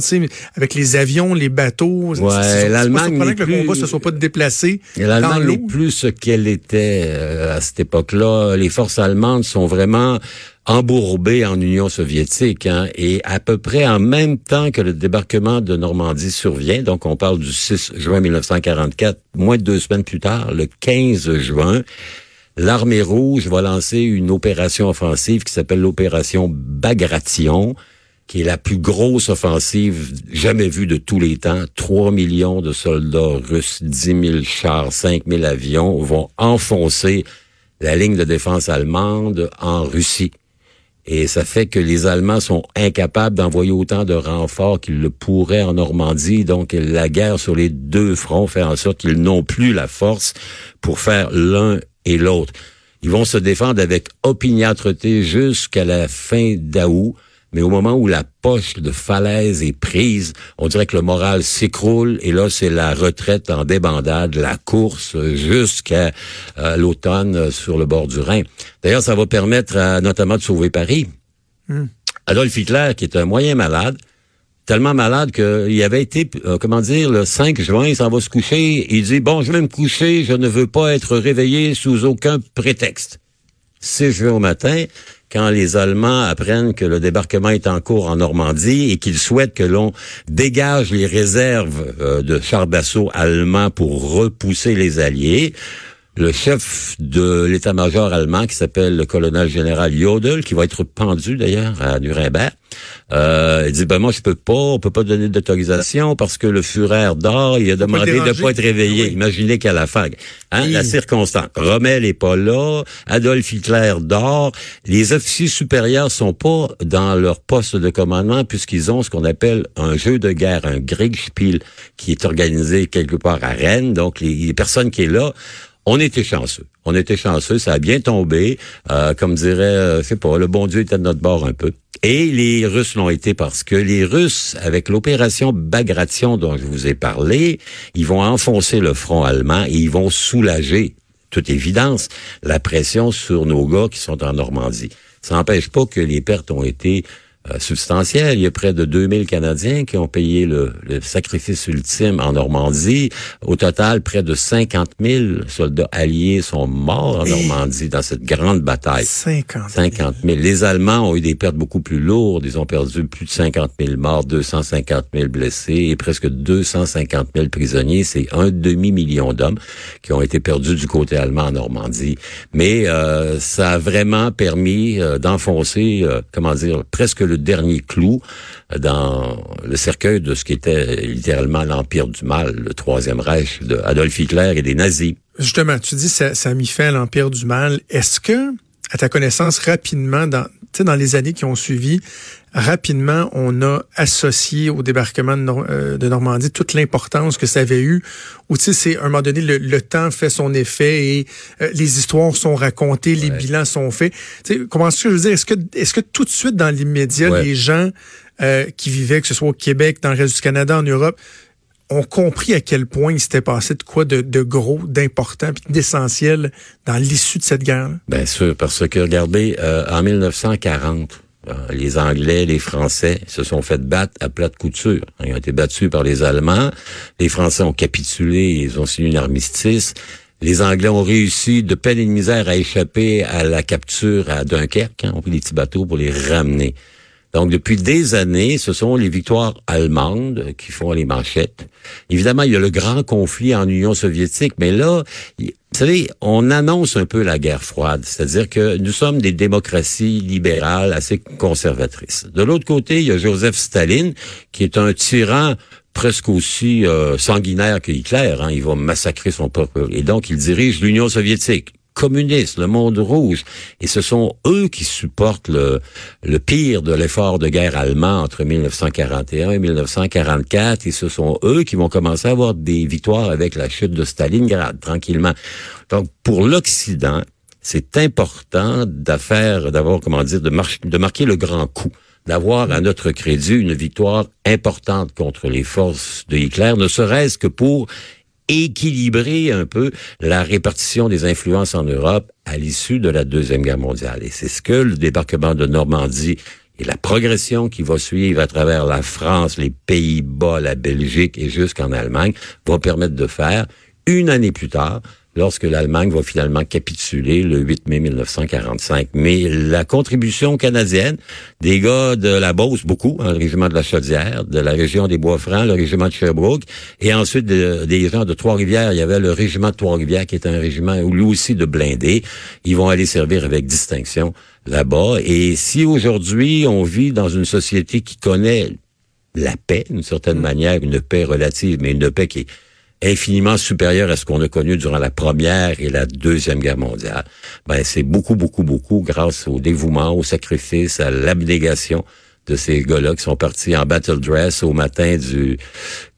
avec 0.56 0.74
les 0.76 0.96
avions, 0.96 1.34
les 1.34 1.50
bateaux. 1.50 2.14
Ouais, 2.16 2.70
l'Allemagne 2.70 3.36
que 3.36 3.44
le 3.44 3.62
combat 3.62 3.76
se 3.76 3.86
soit 3.86 4.00
pas 4.00 4.12
déplacé 4.12 4.82
L'Allemagne 4.98 5.48
n'est 5.48 5.58
plus 5.58 5.92
ce 5.92 6.08
qu'elle 6.08 6.48
était 6.48 7.04
euh, 7.06 7.58
à 7.58 7.62
cette 7.62 7.80
époque-là. 7.80 8.56
Les 8.56 8.70
forces 8.70 9.00
allemandes 9.00 9.44
sont 9.44 9.66
vraiment 9.66 10.20
embourbées 10.66 11.46
en 11.46 11.60
Union 11.60 11.90
soviétique 11.90 12.68
hein, 12.68 12.88
et 12.96 13.22
à 13.26 13.40
peu 13.40 13.58
près 13.58 13.86
en 13.86 14.00
même 14.00 14.38
temps 14.38 14.72
que 14.72 14.82
le 14.82 14.94
débarquement 14.94 15.60
de 15.60 15.76
Normandie 15.76 16.32
survient, 16.32 16.84
donc 16.84 17.06
on 17.06 17.18
parle 17.18 17.40
du 17.40 17.52
6 17.52 17.94
juin 17.98 18.22
1944, 18.22 19.20
moins 19.36 19.58
de 19.58 19.64
deux 19.64 19.80
semaines 19.80 20.06
plus 20.06 20.22
tard, 20.22 20.54
le 20.54 20.68
15 20.80 21.38
juin, 21.40 21.82
l'armée 22.56 23.02
rouge 23.02 23.48
va 23.48 23.62
lancer 23.62 24.00
une 24.00 24.32
opération 24.32 24.88
offensive 24.88 25.44
qui 25.44 25.52
s'appelle 25.52 25.82
l'opération 25.82 26.50
Bagration 26.50 27.76
qui 28.28 28.42
est 28.42 28.46
la 28.46 28.58
plus 28.58 28.78
grosse 28.78 29.30
offensive 29.30 30.14
jamais 30.32 30.70
vue 30.70 30.88
de 30.88 30.98
tous 30.98 31.20
les 31.20 31.38
temps. 31.38 31.66
3 31.76 32.12
millions 32.12 32.62
de 32.62 32.74
soldats 32.74 33.40
russes, 33.44 33.84
10 33.84 34.22
000 34.22 34.44
chars, 34.44 34.92
5 34.94 35.24
000 35.28 35.44
avions 35.44 35.98
vont 36.02 36.30
enfoncer 36.38 37.26
la 37.82 37.96
ligne 37.96 38.16
de 38.16 38.24
défense 38.24 38.70
allemande 38.70 39.50
en 39.60 39.84
Russie. 39.84 40.32
Et 41.06 41.28
ça 41.28 41.44
fait 41.44 41.66
que 41.66 41.80
les 41.80 42.06
Allemands 42.06 42.40
sont 42.40 42.64
incapables 42.76 43.36
d'envoyer 43.36 43.72
autant 43.72 44.06
de 44.06 44.14
renforts 44.14 44.80
qu'ils 44.80 45.02
le 45.02 45.10
pourraient 45.10 45.64
en 45.64 45.74
Normandie. 45.74 46.46
Donc 46.46 46.72
la 46.72 47.10
guerre 47.10 47.40
sur 47.40 47.56
les 47.56 47.70
deux 47.70 48.16
fronts 48.16 48.48
fait 48.48 48.64
en 48.64 48.78
sorte 48.78 49.00
qu'ils 49.00 49.22
n'ont 49.22 49.44
plus 49.44 49.74
la 49.74 49.88
force 49.88 50.34
pour 50.80 51.00
faire 51.00 51.30
l'un 51.32 51.80
et 52.06 52.18
l'autre. 52.18 52.54
Ils 53.02 53.10
vont 53.10 53.26
se 53.26 53.38
défendre 53.38 53.82
avec 53.82 54.08
opiniâtreté 54.24 55.24
jusqu'à 55.24 55.84
la 55.84 56.08
fin 56.08 56.56
d'août. 56.58 57.16
Mais 57.54 57.62
au 57.62 57.70
moment 57.70 57.94
où 57.94 58.08
la 58.08 58.24
poche 58.24 58.76
de 58.76 58.92
falaise 58.92 59.64
est 59.64 59.78
prise, 59.78 60.34
on 60.58 60.68
dirait 60.68 60.86
que 60.86 60.96
le 60.96 61.02
moral 61.02 61.44
s'écroule 61.44 62.20
et 62.22 62.32
là, 62.32 62.50
c'est 62.50 62.70
la 62.70 62.94
retraite 62.94 63.50
en 63.50 63.64
débandade, 63.66 64.36
la 64.36 64.58
course 64.58 65.16
jusqu'à 65.36 66.12
euh, 66.58 66.78
l'automne 66.78 67.52
sur 67.52 67.78
le 67.78 67.86
bord 67.86 68.08
du 68.08 68.20
Rhin. 68.20 68.42
D'ailleurs, 68.82 69.04
ça 69.04 69.16
va 69.16 69.26
permettre 69.26 70.02
notamment 70.02 70.38
de 70.38 70.42
sauver 70.42 70.70
Paris. 70.70 71.08
Hmm. 71.68 71.86
Adolf 72.26 72.56
Hitler, 72.58 72.94
qui 72.96 73.06
est 73.06 73.16
un 73.16 73.26
moyen 73.26 73.56
malade, 73.56 73.98
tellement 74.66 74.94
malade 74.94 75.32
qu'il 75.32 75.84
avait 75.84 76.02
été, 76.02 76.30
euh, 76.46 76.58
comment 76.58 76.82
dire, 76.82 77.10
le 77.10 77.26
5 77.26 77.60
juin, 77.62 77.88
il 77.88 77.96
s'en 77.96 78.10
va 78.10 78.22
se 78.22 78.30
coucher. 78.30 78.88
Il 78.96 79.04
dit, 79.04 79.20
bon, 79.20 79.42
je 79.42 79.52
vais 79.52 79.62
me 79.62 79.68
coucher, 79.68 80.24
je 80.24 80.34
ne 80.34 80.48
veux 80.48 80.68
pas 80.68 80.94
être 80.94 81.18
réveillé 81.18 81.76
sous 81.76 82.06
aucun 82.06 82.40
prétexte. 82.56 83.20
6 83.82 84.12
juin 84.12 84.32
au 84.32 84.40
matin, 84.40 84.86
quand 85.34 85.50
les 85.50 85.76
Allemands 85.76 86.22
apprennent 86.22 86.76
que 86.76 86.86
le 86.86 87.00
débarquement 87.00 87.50
est 87.50 87.66
en 87.66 87.82
cours 87.82 88.08
en 88.08 88.18
Normandie 88.18 88.92
et 88.92 88.98
qu'ils 88.98 89.18
souhaitent 89.18 89.56
que 89.56 89.64
l'on 89.64 89.92
dégage 90.30 90.92
les 90.92 91.08
réserves 91.08 91.96
euh, 92.00 92.22
de 92.22 92.40
chars 92.40 92.68
d'assaut 92.68 93.10
allemands 93.14 93.72
pour 93.72 94.14
repousser 94.14 94.76
les 94.76 95.00
Alliés, 95.00 95.54
le 96.16 96.32
chef 96.32 96.96
de 97.00 97.46
l'état-major 97.46 98.14
allemand, 98.14 98.46
qui 98.46 98.56
s'appelle 98.56 98.96
le 98.96 99.06
colonel 99.06 99.50
général 99.50 99.94
Jodl, 99.94 100.44
qui 100.44 100.54
va 100.54 100.64
être 100.64 100.84
pendu 100.84 101.38
d'ailleurs 101.38 101.82
à 101.82 102.00
Nuremberg, 102.00 102.54
euh, 103.12 103.66
il 103.68 103.74
dit 103.74 103.86
ben 103.86 104.00
moi 104.00 104.12
je 104.12 104.22
peux 104.22 104.36
pas, 104.36 104.54
on 104.54 104.80
peut 104.80 104.92
pas 104.92 105.04
donner 105.04 105.30
d'autorisation 105.30 106.16
parce 106.16 106.38
que 106.38 106.48
le 106.48 106.62
Führer 106.62 107.14
dort, 107.16 107.60
il 107.60 107.70
a 107.72 107.76
demandé 107.76 108.14
de 108.14 108.42
pas 108.42 108.52
être 108.52 108.62
réveillé. 108.62 109.06
Ah 109.08 109.12
Imaginez 109.12 109.58
qu'à 109.60 109.74
la 109.74 109.88
fin, 109.88 110.08
hein, 110.52 110.68
la 110.68 110.84
circonstance. 110.84 111.50
Rommel 111.56 112.06
est 112.06 112.14
pas 112.14 112.36
là, 112.36 112.84
Adolf 113.08 113.52
Hitler 113.52 113.96
dort, 114.02 114.52
les 114.86 115.14
officiers 115.14 115.48
supérieurs 115.48 116.12
sont 116.12 116.34
pas 116.34 116.70
dans 116.84 117.16
leur 117.16 117.40
poste 117.42 117.76
de 117.76 117.90
commandement 117.90 118.44
puisqu'ils 118.44 118.92
ont 118.92 119.04
ce 119.04 119.10
qu'on 119.10 119.24
appelle 119.24 119.68
un 119.78 119.98
jeu 119.98 120.20
de 120.20 120.32
guerre, 120.32 120.66
un 120.66 120.82
Kriegspiel 120.82 121.60
qui 121.98 122.12
est 122.12 122.26
organisé 122.26 122.88
quelque 122.88 123.16
part 123.16 123.40
à 123.44 123.50
Rennes. 123.50 123.94
Donc 123.94 124.20
les, 124.20 124.34
les 124.34 124.54
personnes 124.54 124.92
qui 124.92 125.04
est 125.04 125.08
là 125.08 125.34
on 125.86 126.00
était 126.00 126.24
chanceux. 126.24 126.66
On 126.86 126.96
était 126.96 127.18
chanceux, 127.18 127.60
ça 127.60 127.74
a 127.74 127.80
bien 127.80 128.00
tombé. 128.00 128.58
Euh, 128.92 129.14
comme 129.14 129.36
dirait, 129.36 129.64
euh, 129.64 129.98
je 130.02 130.08
sais 130.08 130.16
pas, 130.16 130.38
le 130.38 130.48
bon 130.48 130.68
Dieu 130.68 130.82
était 130.82 130.98
de 130.98 131.04
notre 131.04 131.20
bord 131.20 131.46
un 131.46 131.54
peu. 131.54 131.74
Et 132.02 132.26
les 132.26 132.66
Russes 132.66 132.96
l'ont 132.96 133.10
été 133.10 133.34
parce 133.34 133.64
que 133.64 133.76
les 133.76 134.04
Russes, 134.04 134.56
avec 134.60 134.90
l'opération 134.90 135.54
Bagration 135.54 136.38
dont 136.38 136.58
je 136.58 136.64
vous 136.64 136.88
ai 136.88 136.96
parlé, 136.96 137.60
ils 137.96 138.06
vont 138.06 138.22
enfoncer 138.22 138.80
le 138.80 138.94
front 138.94 139.24
allemand 139.24 139.66
et 139.66 139.74
ils 139.74 139.90
vont 139.90 140.10
soulager, 140.10 140.96
toute 141.30 141.50
évidence, 141.50 142.10
la 142.44 142.60
pression 142.60 143.12
sur 143.12 143.46
nos 143.46 143.66
gars 143.66 143.88
qui 143.90 144.00
sont 144.00 144.22
en 144.24 144.34
Normandie. 144.34 144.90
Ça 145.22 145.36
n'empêche 145.36 145.70
pas 145.70 145.86
que 145.86 146.02
les 146.02 146.20
pertes 146.20 146.52
ont 146.52 146.64
été 146.64 147.06
substantiel. 147.60 148.38
Il 148.38 148.42
y 148.42 148.46
a 148.46 148.52
près 148.52 148.74
de 148.74 148.86
2000 148.86 149.26
Canadiens 149.26 149.86
qui 149.86 149.98
ont 149.98 150.08
payé 150.08 150.46
le, 150.46 150.74
sacrifice 151.02 151.68
ultime 151.68 152.20
en 152.20 152.34
Normandie. 152.34 153.10
Au 153.42 153.56
total, 153.56 154.02
près 154.02 154.24
de 154.24 154.34
50 154.34 154.92
000 155.02 155.26
soldats 155.48 155.90
alliés 155.92 156.42
sont 156.42 156.68
morts 156.68 157.22
en 157.22 157.26
Normandie 157.26 157.90
dans 157.90 158.02
cette 158.02 158.24
grande 158.24 158.62
bataille. 158.62 159.06
50 159.06 159.70
000. 159.70 159.90
50 159.90 160.16
000. 160.24 160.38
Les 160.38 160.64
Allemands 160.64 161.10
ont 161.10 161.16
eu 161.16 161.22
des 161.22 161.36
pertes 161.36 161.56
beaucoup 161.56 161.82
plus 161.82 162.00
lourdes. 162.00 162.46
Ils 162.46 162.58
ont 162.58 162.66
perdu 162.66 163.06
plus 163.06 163.26
de 163.26 163.32
50 163.32 163.72
000 163.80 163.98
morts, 163.98 164.24
250 164.26 165.06
000 165.14 165.30
blessés 165.30 165.90
et 165.90 165.96
presque 165.96 166.28
250 166.28 167.28
000 167.36 167.50
prisonniers. 167.50 168.04
C'est 168.04 168.28
un 168.32 168.50
demi-million 168.52 169.34
d'hommes 169.34 169.58
qui 170.02 170.14
ont 170.14 170.22
été 170.22 170.40
perdus 170.40 170.76
du 170.76 170.88
côté 170.88 171.18
allemand 171.18 171.44
en 171.44 171.52
Normandie. 171.52 172.18
Mais 172.54 172.88
euh, 172.88 173.40
ça 173.40 173.72
a 173.72 173.78
vraiment 173.78 174.32
permis 174.32 175.00
euh, 175.02 175.18
d'enfoncer, 175.18 176.06
comment 176.32 176.56
dire, 176.56 176.84
presque 176.92 177.22
le 177.22 177.33
le 177.34 177.38
dernier 177.38 177.80
clou 177.80 178.22
dans 178.78 179.44
le 179.64 179.76
cercueil 179.76 180.22
de 180.22 180.36
ce 180.36 180.44
qui 180.46 180.54
était 180.54 180.96
littéralement 180.96 181.64
l'Empire 181.64 182.08
du 182.08 182.24
Mal, 182.26 182.56
le 182.56 182.74
Troisième 182.74 183.20
Reich 183.20 183.62
de 183.62 183.78
Adolf 183.84 184.18
Hitler 184.20 184.54
et 184.56 184.62
des 184.62 184.76
nazis. 184.76 185.16
Justement, 185.40 185.80
tu 185.80 185.96
dis 185.96 186.10
ça, 186.10 186.36
ça 186.36 186.52
fin 186.66 186.88
à 186.90 186.92
l'Empire 186.92 187.30
du 187.32 187.46
Mal. 187.46 187.80
Est-ce 187.90 188.20
que, 188.20 188.52
à 188.94 188.98
ta 188.98 189.10
connaissance, 189.10 189.58
rapidement, 189.58 190.28
dans, 190.28 190.46
dans 190.80 190.96
les 190.96 191.16
années 191.16 191.34
qui 191.34 191.46
ont 191.46 191.56
suivi, 191.56 192.00
rapidement, 192.54 193.28
on 193.34 193.64
a 193.64 193.82
associé 193.96 194.70
au 194.70 194.84
débarquement 194.84 195.36
de, 195.36 195.52
euh, 195.70 195.98
Normandie 195.98 196.52
toute 196.52 196.74
l'importance 196.74 197.38
que 197.38 197.48
ça 197.48 197.62
avait 197.62 197.82
eu. 197.82 198.04
Ou 198.50 198.58
tu 198.58 198.66
sais, 198.66 198.74
c'est 198.74 198.98
à 198.98 199.02
un 199.02 199.04
moment 199.06 199.24
donné, 199.24 199.42
le, 199.42 199.82
temps 199.82 200.12
fait 200.12 200.30
son 200.30 200.54
effet 200.54 201.08
et 201.08 201.28
euh, 201.62 201.72
les 201.74 201.98
histoires 201.98 202.36
sont 202.36 202.54
racontées, 202.54 203.16
les 203.16 203.32
bilans 203.32 203.66
sont 203.66 203.90
faits. 203.90 204.14
Tu 204.44 204.54
sais, 204.54 204.60
comment 204.70 204.90
est-ce 204.90 205.04
que 205.04 205.10
je 205.10 205.16
veux 205.16 205.22
dire 205.22 205.32
Est-ce 205.32 205.46
que, 205.48 205.56
est-ce 205.74 205.94
que 205.94 206.02
tout 206.02 206.24
de 206.24 206.30
suite 206.30 206.56
dans 206.56 206.70
l'immédiat, 206.70 207.42
les 207.42 207.56
gens 207.56 207.90
euh, 208.42 208.66
qui 208.78 208.92
vivaient, 208.92 209.22
que 209.22 209.28
ce 209.28 209.34
soit 209.34 209.50
au 209.50 209.54
Québec, 209.54 209.98
dans 210.04 210.12
le 210.12 210.18
reste 210.18 210.36
du 210.36 210.42
Canada, 210.42 210.78
en 210.78 210.84
Europe, 210.84 211.20
ont 211.94 212.04
compris 212.04 212.54
à 212.54 212.62
quel 212.62 212.86
point 212.86 213.14
il 213.14 213.20
s'était 213.20 213.42
passé 213.42 213.76
de 213.76 213.84
quoi 213.84 214.06
de, 214.06 214.42
gros, 214.42 214.80
d'important, 214.86 215.52
puis 215.54 215.74
d'essentiel 215.74 216.52
dans 216.86 216.98
l'issue 216.98 217.40
de 217.40 217.44
cette 217.44 217.64
guerre. 217.64 217.90
Bien 218.08 218.26
sûr, 218.26 218.56
parce 218.56 218.88
que 218.88 219.00
regardez, 219.00 219.56
en 219.90 220.04
1940 220.04 221.24
euh, 221.50 221.54
les 221.72 221.98
Anglais, 221.98 222.46
les 222.46 222.60
Français 222.60 223.20
se 223.28 223.44
sont 223.44 223.62
fait 223.62 223.82
battre 223.82 224.14
à 224.22 224.30
plate 224.30 224.56
couture. 224.56 225.04
Ils 225.26 225.34
ont 225.34 225.38
été 225.38 225.52
battus 225.52 225.90
par 225.90 226.04
les 226.04 226.24
Allemands. 226.24 226.72
Les 227.20 227.28
Français 227.28 227.64
ont 227.64 227.74
capitulé, 227.74 228.52
ils 228.52 228.80
ont 228.80 228.86
signé 228.86 229.10
une 229.10 229.18
armistice. 229.18 229.94
Les 230.42 230.62
Anglais 230.62 230.90
ont 230.90 231.04
réussi 231.04 231.64
de 231.64 231.76
peine 231.76 232.00
et 232.00 232.06
de 232.06 232.10
misère 232.10 232.48
à 232.48 232.56
échapper 232.56 233.24
à 233.24 233.44
la 233.44 233.62
capture 233.62 234.30
à 234.30 234.46
Dunkerque. 234.46 235.04
Hein, 235.04 235.12
on 235.16 235.22
pris 235.22 235.32
les 235.32 235.40
petits 235.40 235.54
bateaux 235.54 235.86
pour 235.86 235.98
les 235.98 236.12
ramener. 236.12 236.76
Donc, 237.34 237.50
depuis 237.50 237.78
des 237.78 238.14
années, 238.14 238.60
ce 238.60 238.74
sont 238.74 238.96
les 238.96 239.10
victoires 239.10 239.56
allemandes 239.66 240.54
qui 240.56 240.72
font 240.72 240.92
les 240.92 241.06
manchettes. 241.06 241.68
Évidemment, 242.12 242.44
il 242.44 242.52
y 242.52 242.56
a 242.56 242.60
le 242.60 242.70
grand 242.70 243.04
conflit 243.04 243.56
en 243.56 243.68
Union 243.68 243.96
soviétique, 243.96 244.54
mais 244.60 244.72
là, 244.72 245.04
vous 245.40 245.48
savez, 245.74 246.10
on 246.22 246.52
annonce 246.52 246.96
un 246.96 247.08
peu 247.08 247.24
la 247.24 247.40
guerre 247.40 247.64
froide, 247.64 248.04
c'est-à-dire 248.06 248.48
que 248.48 248.78
nous 248.78 248.92
sommes 248.92 249.20
des 249.20 249.32
démocraties 249.32 250.22
libérales 250.22 250.94
assez 250.94 251.18
conservatrices. 251.18 252.28
De 252.32 252.44
l'autre 252.44 252.66
côté, 252.66 253.00
il 253.02 253.08
y 253.08 253.12
a 253.12 253.18
Joseph 253.18 253.56
Staline, 253.56 254.14
qui 254.52 254.64
est 254.64 254.78
un 254.78 254.94
tyran 254.94 255.56
presque 255.94 256.30
aussi 256.30 256.86
euh, 256.86 257.18
sanguinaire 257.18 257.82
que 257.82 257.92
Hitler. 257.92 258.36
Hein. 258.40 258.52
Il 258.52 258.64
va 258.64 258.76
massacrer 258.76 259.32
son 259.32 259.50
peuple. 259.50 259.88
Et 259.90 260.04
donc, 260.04 260.30
il 260.30 260.38
dirige 260.38 260.82
l'Union 260.82 261.10
soviétique 261.10 261.74
communistes, 261.94 262.58
le 262.58 262.68
monde 262.68 262.98
rouge. 262.98 263.44
Et 263.82 263.88
ce 263.88 264.02
sont 264.02 264.36
eux 264.48 264.68
qui 264.68 264.84
supportent 264.84 265.48
le, 265.48 265.80
le 266.24 266.40
pire 266.40 266.82
de 266.82 266.94
l'effort 266.94 267.40
de 267.40 267.48
guerre 267.48 267.78
allemand 267.78 268.22
entre 268.22 268.44
1941 268.44 269.52
et 269.52 269.60
1944. 269.60 270.88
Et 270.88 270.92
ce 270.92 271.10
sont 271.10 271.40
eux 271.44 271.64
qui 271.64 271.76
vont 271.76 271.90
commencer 271.90 272.28
à 272.28 272.32
avoir 272.32 272.54
des 272.54 272.86
victoires 272.86 273.30
avec 273.30 273.56
la 273.56 273.70
chute 273.70 273.92
de 273.92 274.04
Stalingrad, 274.04 274.80
tranquillement. 274.80 275.34
Donc, 275.90 276.08
pour 276.24 276.48
l'Occident, 276.48 277.22
c'est 277.62 277.98
important 277.98 278.86
d'affaire, 278.86 279.72
d'avoir, 279.72 280.00
comment 280.02 280.24
dire, 280.24 280.42
de, 280.42 280.50
de 280.50 280.98
marquer 280.98 281.26
le 281.26 281.36
grand 281.36 281.68
coup 281.68 281.92
d'avoir 282.26 282.72
à 282.72 282.82
notre 282.82 283.12
crédit 283.12 283.56
une 283.56 283.74
victoire 283.74 284.28
importante 284.46 285.14
contre 285.14 285.50
les 285.50 285.64
forces 285.64 286.26
de 286.30 286.38
Hitler, 286.38 286.74
ne 286.78 286.88
serait-ce 286.88 287.38
que 287.38 287.48
pour 287.48 287.88
équilibrer 288.48 289.52
un 289.52 289.66
peu 289.66 289.92
la 290.20 290.44
répartition 290.44 291.10
des 291.10 291.26
influences 291.26 291.76
en 291.76 291.84
Europe 291.84 292.32
à 292.46 292.58
l'issue 292.58 293.00
de 293.00 293.10
la 293.10 293.24
Deuxième 293.24 293.62
Guerre 293.62 293.78
mondiale. 293.78 294.24
Et 294.24 294.30
c'est 294.30 294.48
ce 294.48 294.62
que 294.62 294.74
le 294.74 294.96
débarquement 294.96 295.56
de 295.56 295.66
Normandie 295.66 296.38
et 296.80 296.84
la 296.84 296.98
progression 296.98 297.70
qui 297.70 297.84
va 297.84 297.98
suivre 297.98 298.42
à 298.42 298.48
travers 298.48 298.86
la 298.86 299.02
France, 299.02 299.58
les 299.58 299.70
Pays-Bas, 299.70 300.60
la 300.60 300.76
Belgique 300.76 301.38
et 301.38 301.50
jusqu'en 301.50 301.92
Allemagne 301.92 302.34
va 302.68 302.80
permettre 302.80 303.16
de 303.16 303.28
faire 303.28 303.68
une 304.06 304.30
année 304.30 304.52
plus 304.52 304.70
tard 304.70 305.02
lorsque 305.36 305.64
l'Allemagne 305.64 306.10
va 306.10 306.22
finalement 306.24 306.64
capituler 306.64 307.44
le 307.44 307.60
8 307.60 307.88
mai 307.88 308.00
1945. 308.00 309.10
Mais 309.14 309.48
la 309.50 309.86
contribution 309.86 310.58
canadienne, 310.58 311.18
des 311.62 311.80
gars 311.80 312.16
de 312.16 312.30
la 312.30 312.54
Beauce, 312.54 312.86
beaucoup, 312.86 313.18
hein, 313.20 313.32
le 313.32 313.38
régiment 313.38 313.70
de 313.70 313.74
la 313.74 313.84
Chaudière, 313.84 314.44
de 314.46 314.60
la 314.60 314.72
région 314.72 315.08
des 315.08 315.18
Bois-Francs, 315.18 315.66
le 315.66 315.74
régiment 315.74 316.08
de 316.08 316.14
Sherbrooke, 316.14 316.64
et 317.02 317.14
ensuite 317.14 317.46
des 317.46 318.10
gens 318.10 318.26
de 318.26 318.34
Trois-Rivières, 318.34 318.94
il 318.94 319.00
y 319.00 319.02
avait 319.02 319.20
le 319.20 319.32
régiment 319.32 319.72
de 319.72 319.76
Trois-Rivières 319.76 320.26
qui 320.26 320.36
est 320.36 320.46
un 320.46 320.60
régiment, 320.60 320.96
lui 320.96 321.24
aussi, 321.24 321.56
de 321.56 321.66
blindés. 321.66 322.24
Ils 322.66 322.76
vont 322.76 322.90
aller 322.90 323.06
servir 323.06 323.46
avec 323.46 323.66
distinction 323.66 324.34
là-bas. 324.66 325.18
Et 325.24 325.56
si 325.56 325.86
aujourd'hui 325.86 326.66
on 326.68 326.84
vit 326.84 327.12
dans 327.12 327.30
une 327.30 327.46
société 327.46 328.02
qui 328.02 328.18
connaît 328.18 328.70
la 329.36 329.56
paix, 329.68 329.86
d'une 329.90 330.04
certaine 330.04 330.38
mm. 330.38 330.42
manière, 330.42 330.84
une 330.84 331.02
paix 331.02 331.24
relative, 331.24 331.80
mais 331.82 331.92
une 331.92 332.12
paix 332.12 332.28
qui 332.28 332.42
est 332.42 332.48
infiniment 333.04 333.58
supérieur 333.58 334.10
à 334.10 334.16
ce 334.16 334.26
qu'on 334.26 334.42
a 334.42 334.48
connu 334.48 334.78
durant 334.78 334.98
la 334.98 335.12
Première 335.12 335.80
et 335.80 335.90
la 335.90 336.06
Deuxième 336.06 336.60
Guerre 336.60 336.78
mondiale. 336.78 337.26
Ben, 337.68 337.84
c'est 337.84 338.04
beaucoup, 338.04 338.36
beaucoup, 338.36 338.64
beaucoup 338.64 339.04
grâce 339.06 339.48
au 339.48 339.60
dévouement, 339.60 340.16
au 340.16 340.24
sacrifice, 340.24 341.00
à 341.00 341.12
l'abnégation 341.12 342.06
de 342.48 342.56
ces 342.56 342.82
gars-là 342.82 343.16
qui 343.16 343.24
sont 343.24 343.36
partis 343.36 343.76
en 343.76 343.86
battle 343.86 344.20
dress 344.20 344.64
au 344.64 344.74
matin 344.74 345.18
du 345.18 345.58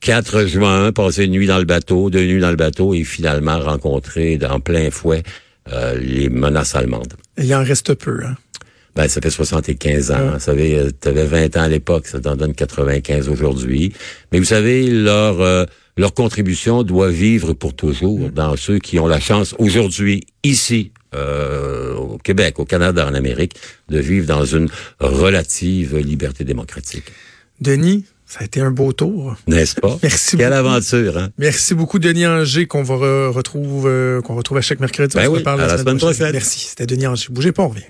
4 0.01 0.45
juin, 0.45 0.91
passer 0.91 1.25
une 1.25 1.31
nuit 1.31 1.47
dans 1.47 1.59
le 1.59 1.65
bateau, 1.65 2.09
deux 2.09 2.25
nuits 2.25 2.41
dans 2.41 2.49
le 2.49 2.55
bateau 2.55 2.93
et 2.93 3.03
finalement 3.03 3.59
rencontrer 3.59 4.39
en 4.49 4.59
plein 4.59 4.89
fouet 4.89 5.23
euh, 5.71 5.97
les 5.99 6.29
menaces 6.29 6.75
allemandes. 6.75 7.13
il 7.37 7.53
en 7.53 7.63
reste 7.63 7.93
peu, 7.95 8.23
hein? 8.25 8.35
Ben, 8.95 9.09
ça 9.09 9.19
fait 9.19 9.29
75 9.29 10.11
ans. 10.11 10.31
Vous 10.33 10.39
savez, 10.39 10.79
euh, 10.79 10.89
tu 10.99 11.09
avais 11.09 11.25
20 11.25 11.57
ans 11.57 11.63
à 11.63 11.67
l'époque, 11.67 12.07
ça 12.07 12.21
t'en 12.21 12.37
donne 12.37 12.53
95 12.53 13.27
aujourd'hui. 13.27 13.91
Mais 14.31 14.39
vous 14.39 14.45
savez, 14.45 14.89
leur 14.89 15.41
euh, 15.41 15.65
leur 15.97 16.13
contribution 16.13 16.83
doit 16.83 17.09
vivre 17.09 17.53
pour 17.53 17.73
toujours 17.73 18.19
mm. 18.19 18.31
dans 18.31 18.55
ceux 18.55 18.79
qui 18.79 18.99
ont 18.99 19.07
la 19.07 19.19
chance 19.19 19.55
aujourd'hui, 19.59 20.25
ici, 20.43 20.91
euh, 21.13 21.95
au 21.95 22.17
Québec, 22.17 22.59
au 22.59 22.65
Canada, 22.65 23.07
en 23.07 23.13
Amérique, 23.13 23.53
de 23.89 23.99
vivre 23.99 24.27
dans 24.27 24.45
une 24.45 24.69
relative 24.99 25.97
liberté 25.97 26.43
démocratique. 26.43 27.05
Denis, 27.61 28.05
ça 28.25 28.39
a 28.41 28.43
été 28.43 28.59
un 28.59 28.71
beau 28.71 28.91
tour. 28.91 29.35
N'est-ce 29.47 29.75
pas? 29.75 29.97
Merci 30.03 30.37
Quelle 30.37 30.53
aventure, 30.53 31.17
hein? 31.17 31.29
Merci 31.37 31.73
beaucoup, 31.73 31.99
Denis 31.99 32.27
Anger, 32.27 32.67
qu'on 32.67 32.83
va 32.83 33.29
retrouve, 33.29 33.89
qu'on 34.23 34.35
retrouve 34.35 34.57
à 34.57 34.61
chaque 34.61 34.79
mercredi. 34.79 35.15
Ben 35.15 35.27
oui, 35.29 35.41
à 35.45 35.55
la, 35.55 35.77
semaine 35.77 35.97
prochaine. 35.97 36.31
Merci. 36.33 36.67
C'était 36.69 36.87
Denis 36.87 37.07
Anger. 37.07 37.27
Bougez 37.29 37.51
pas, 37.51 37.63
on 37.63 37.69
revient. 37.69 37.83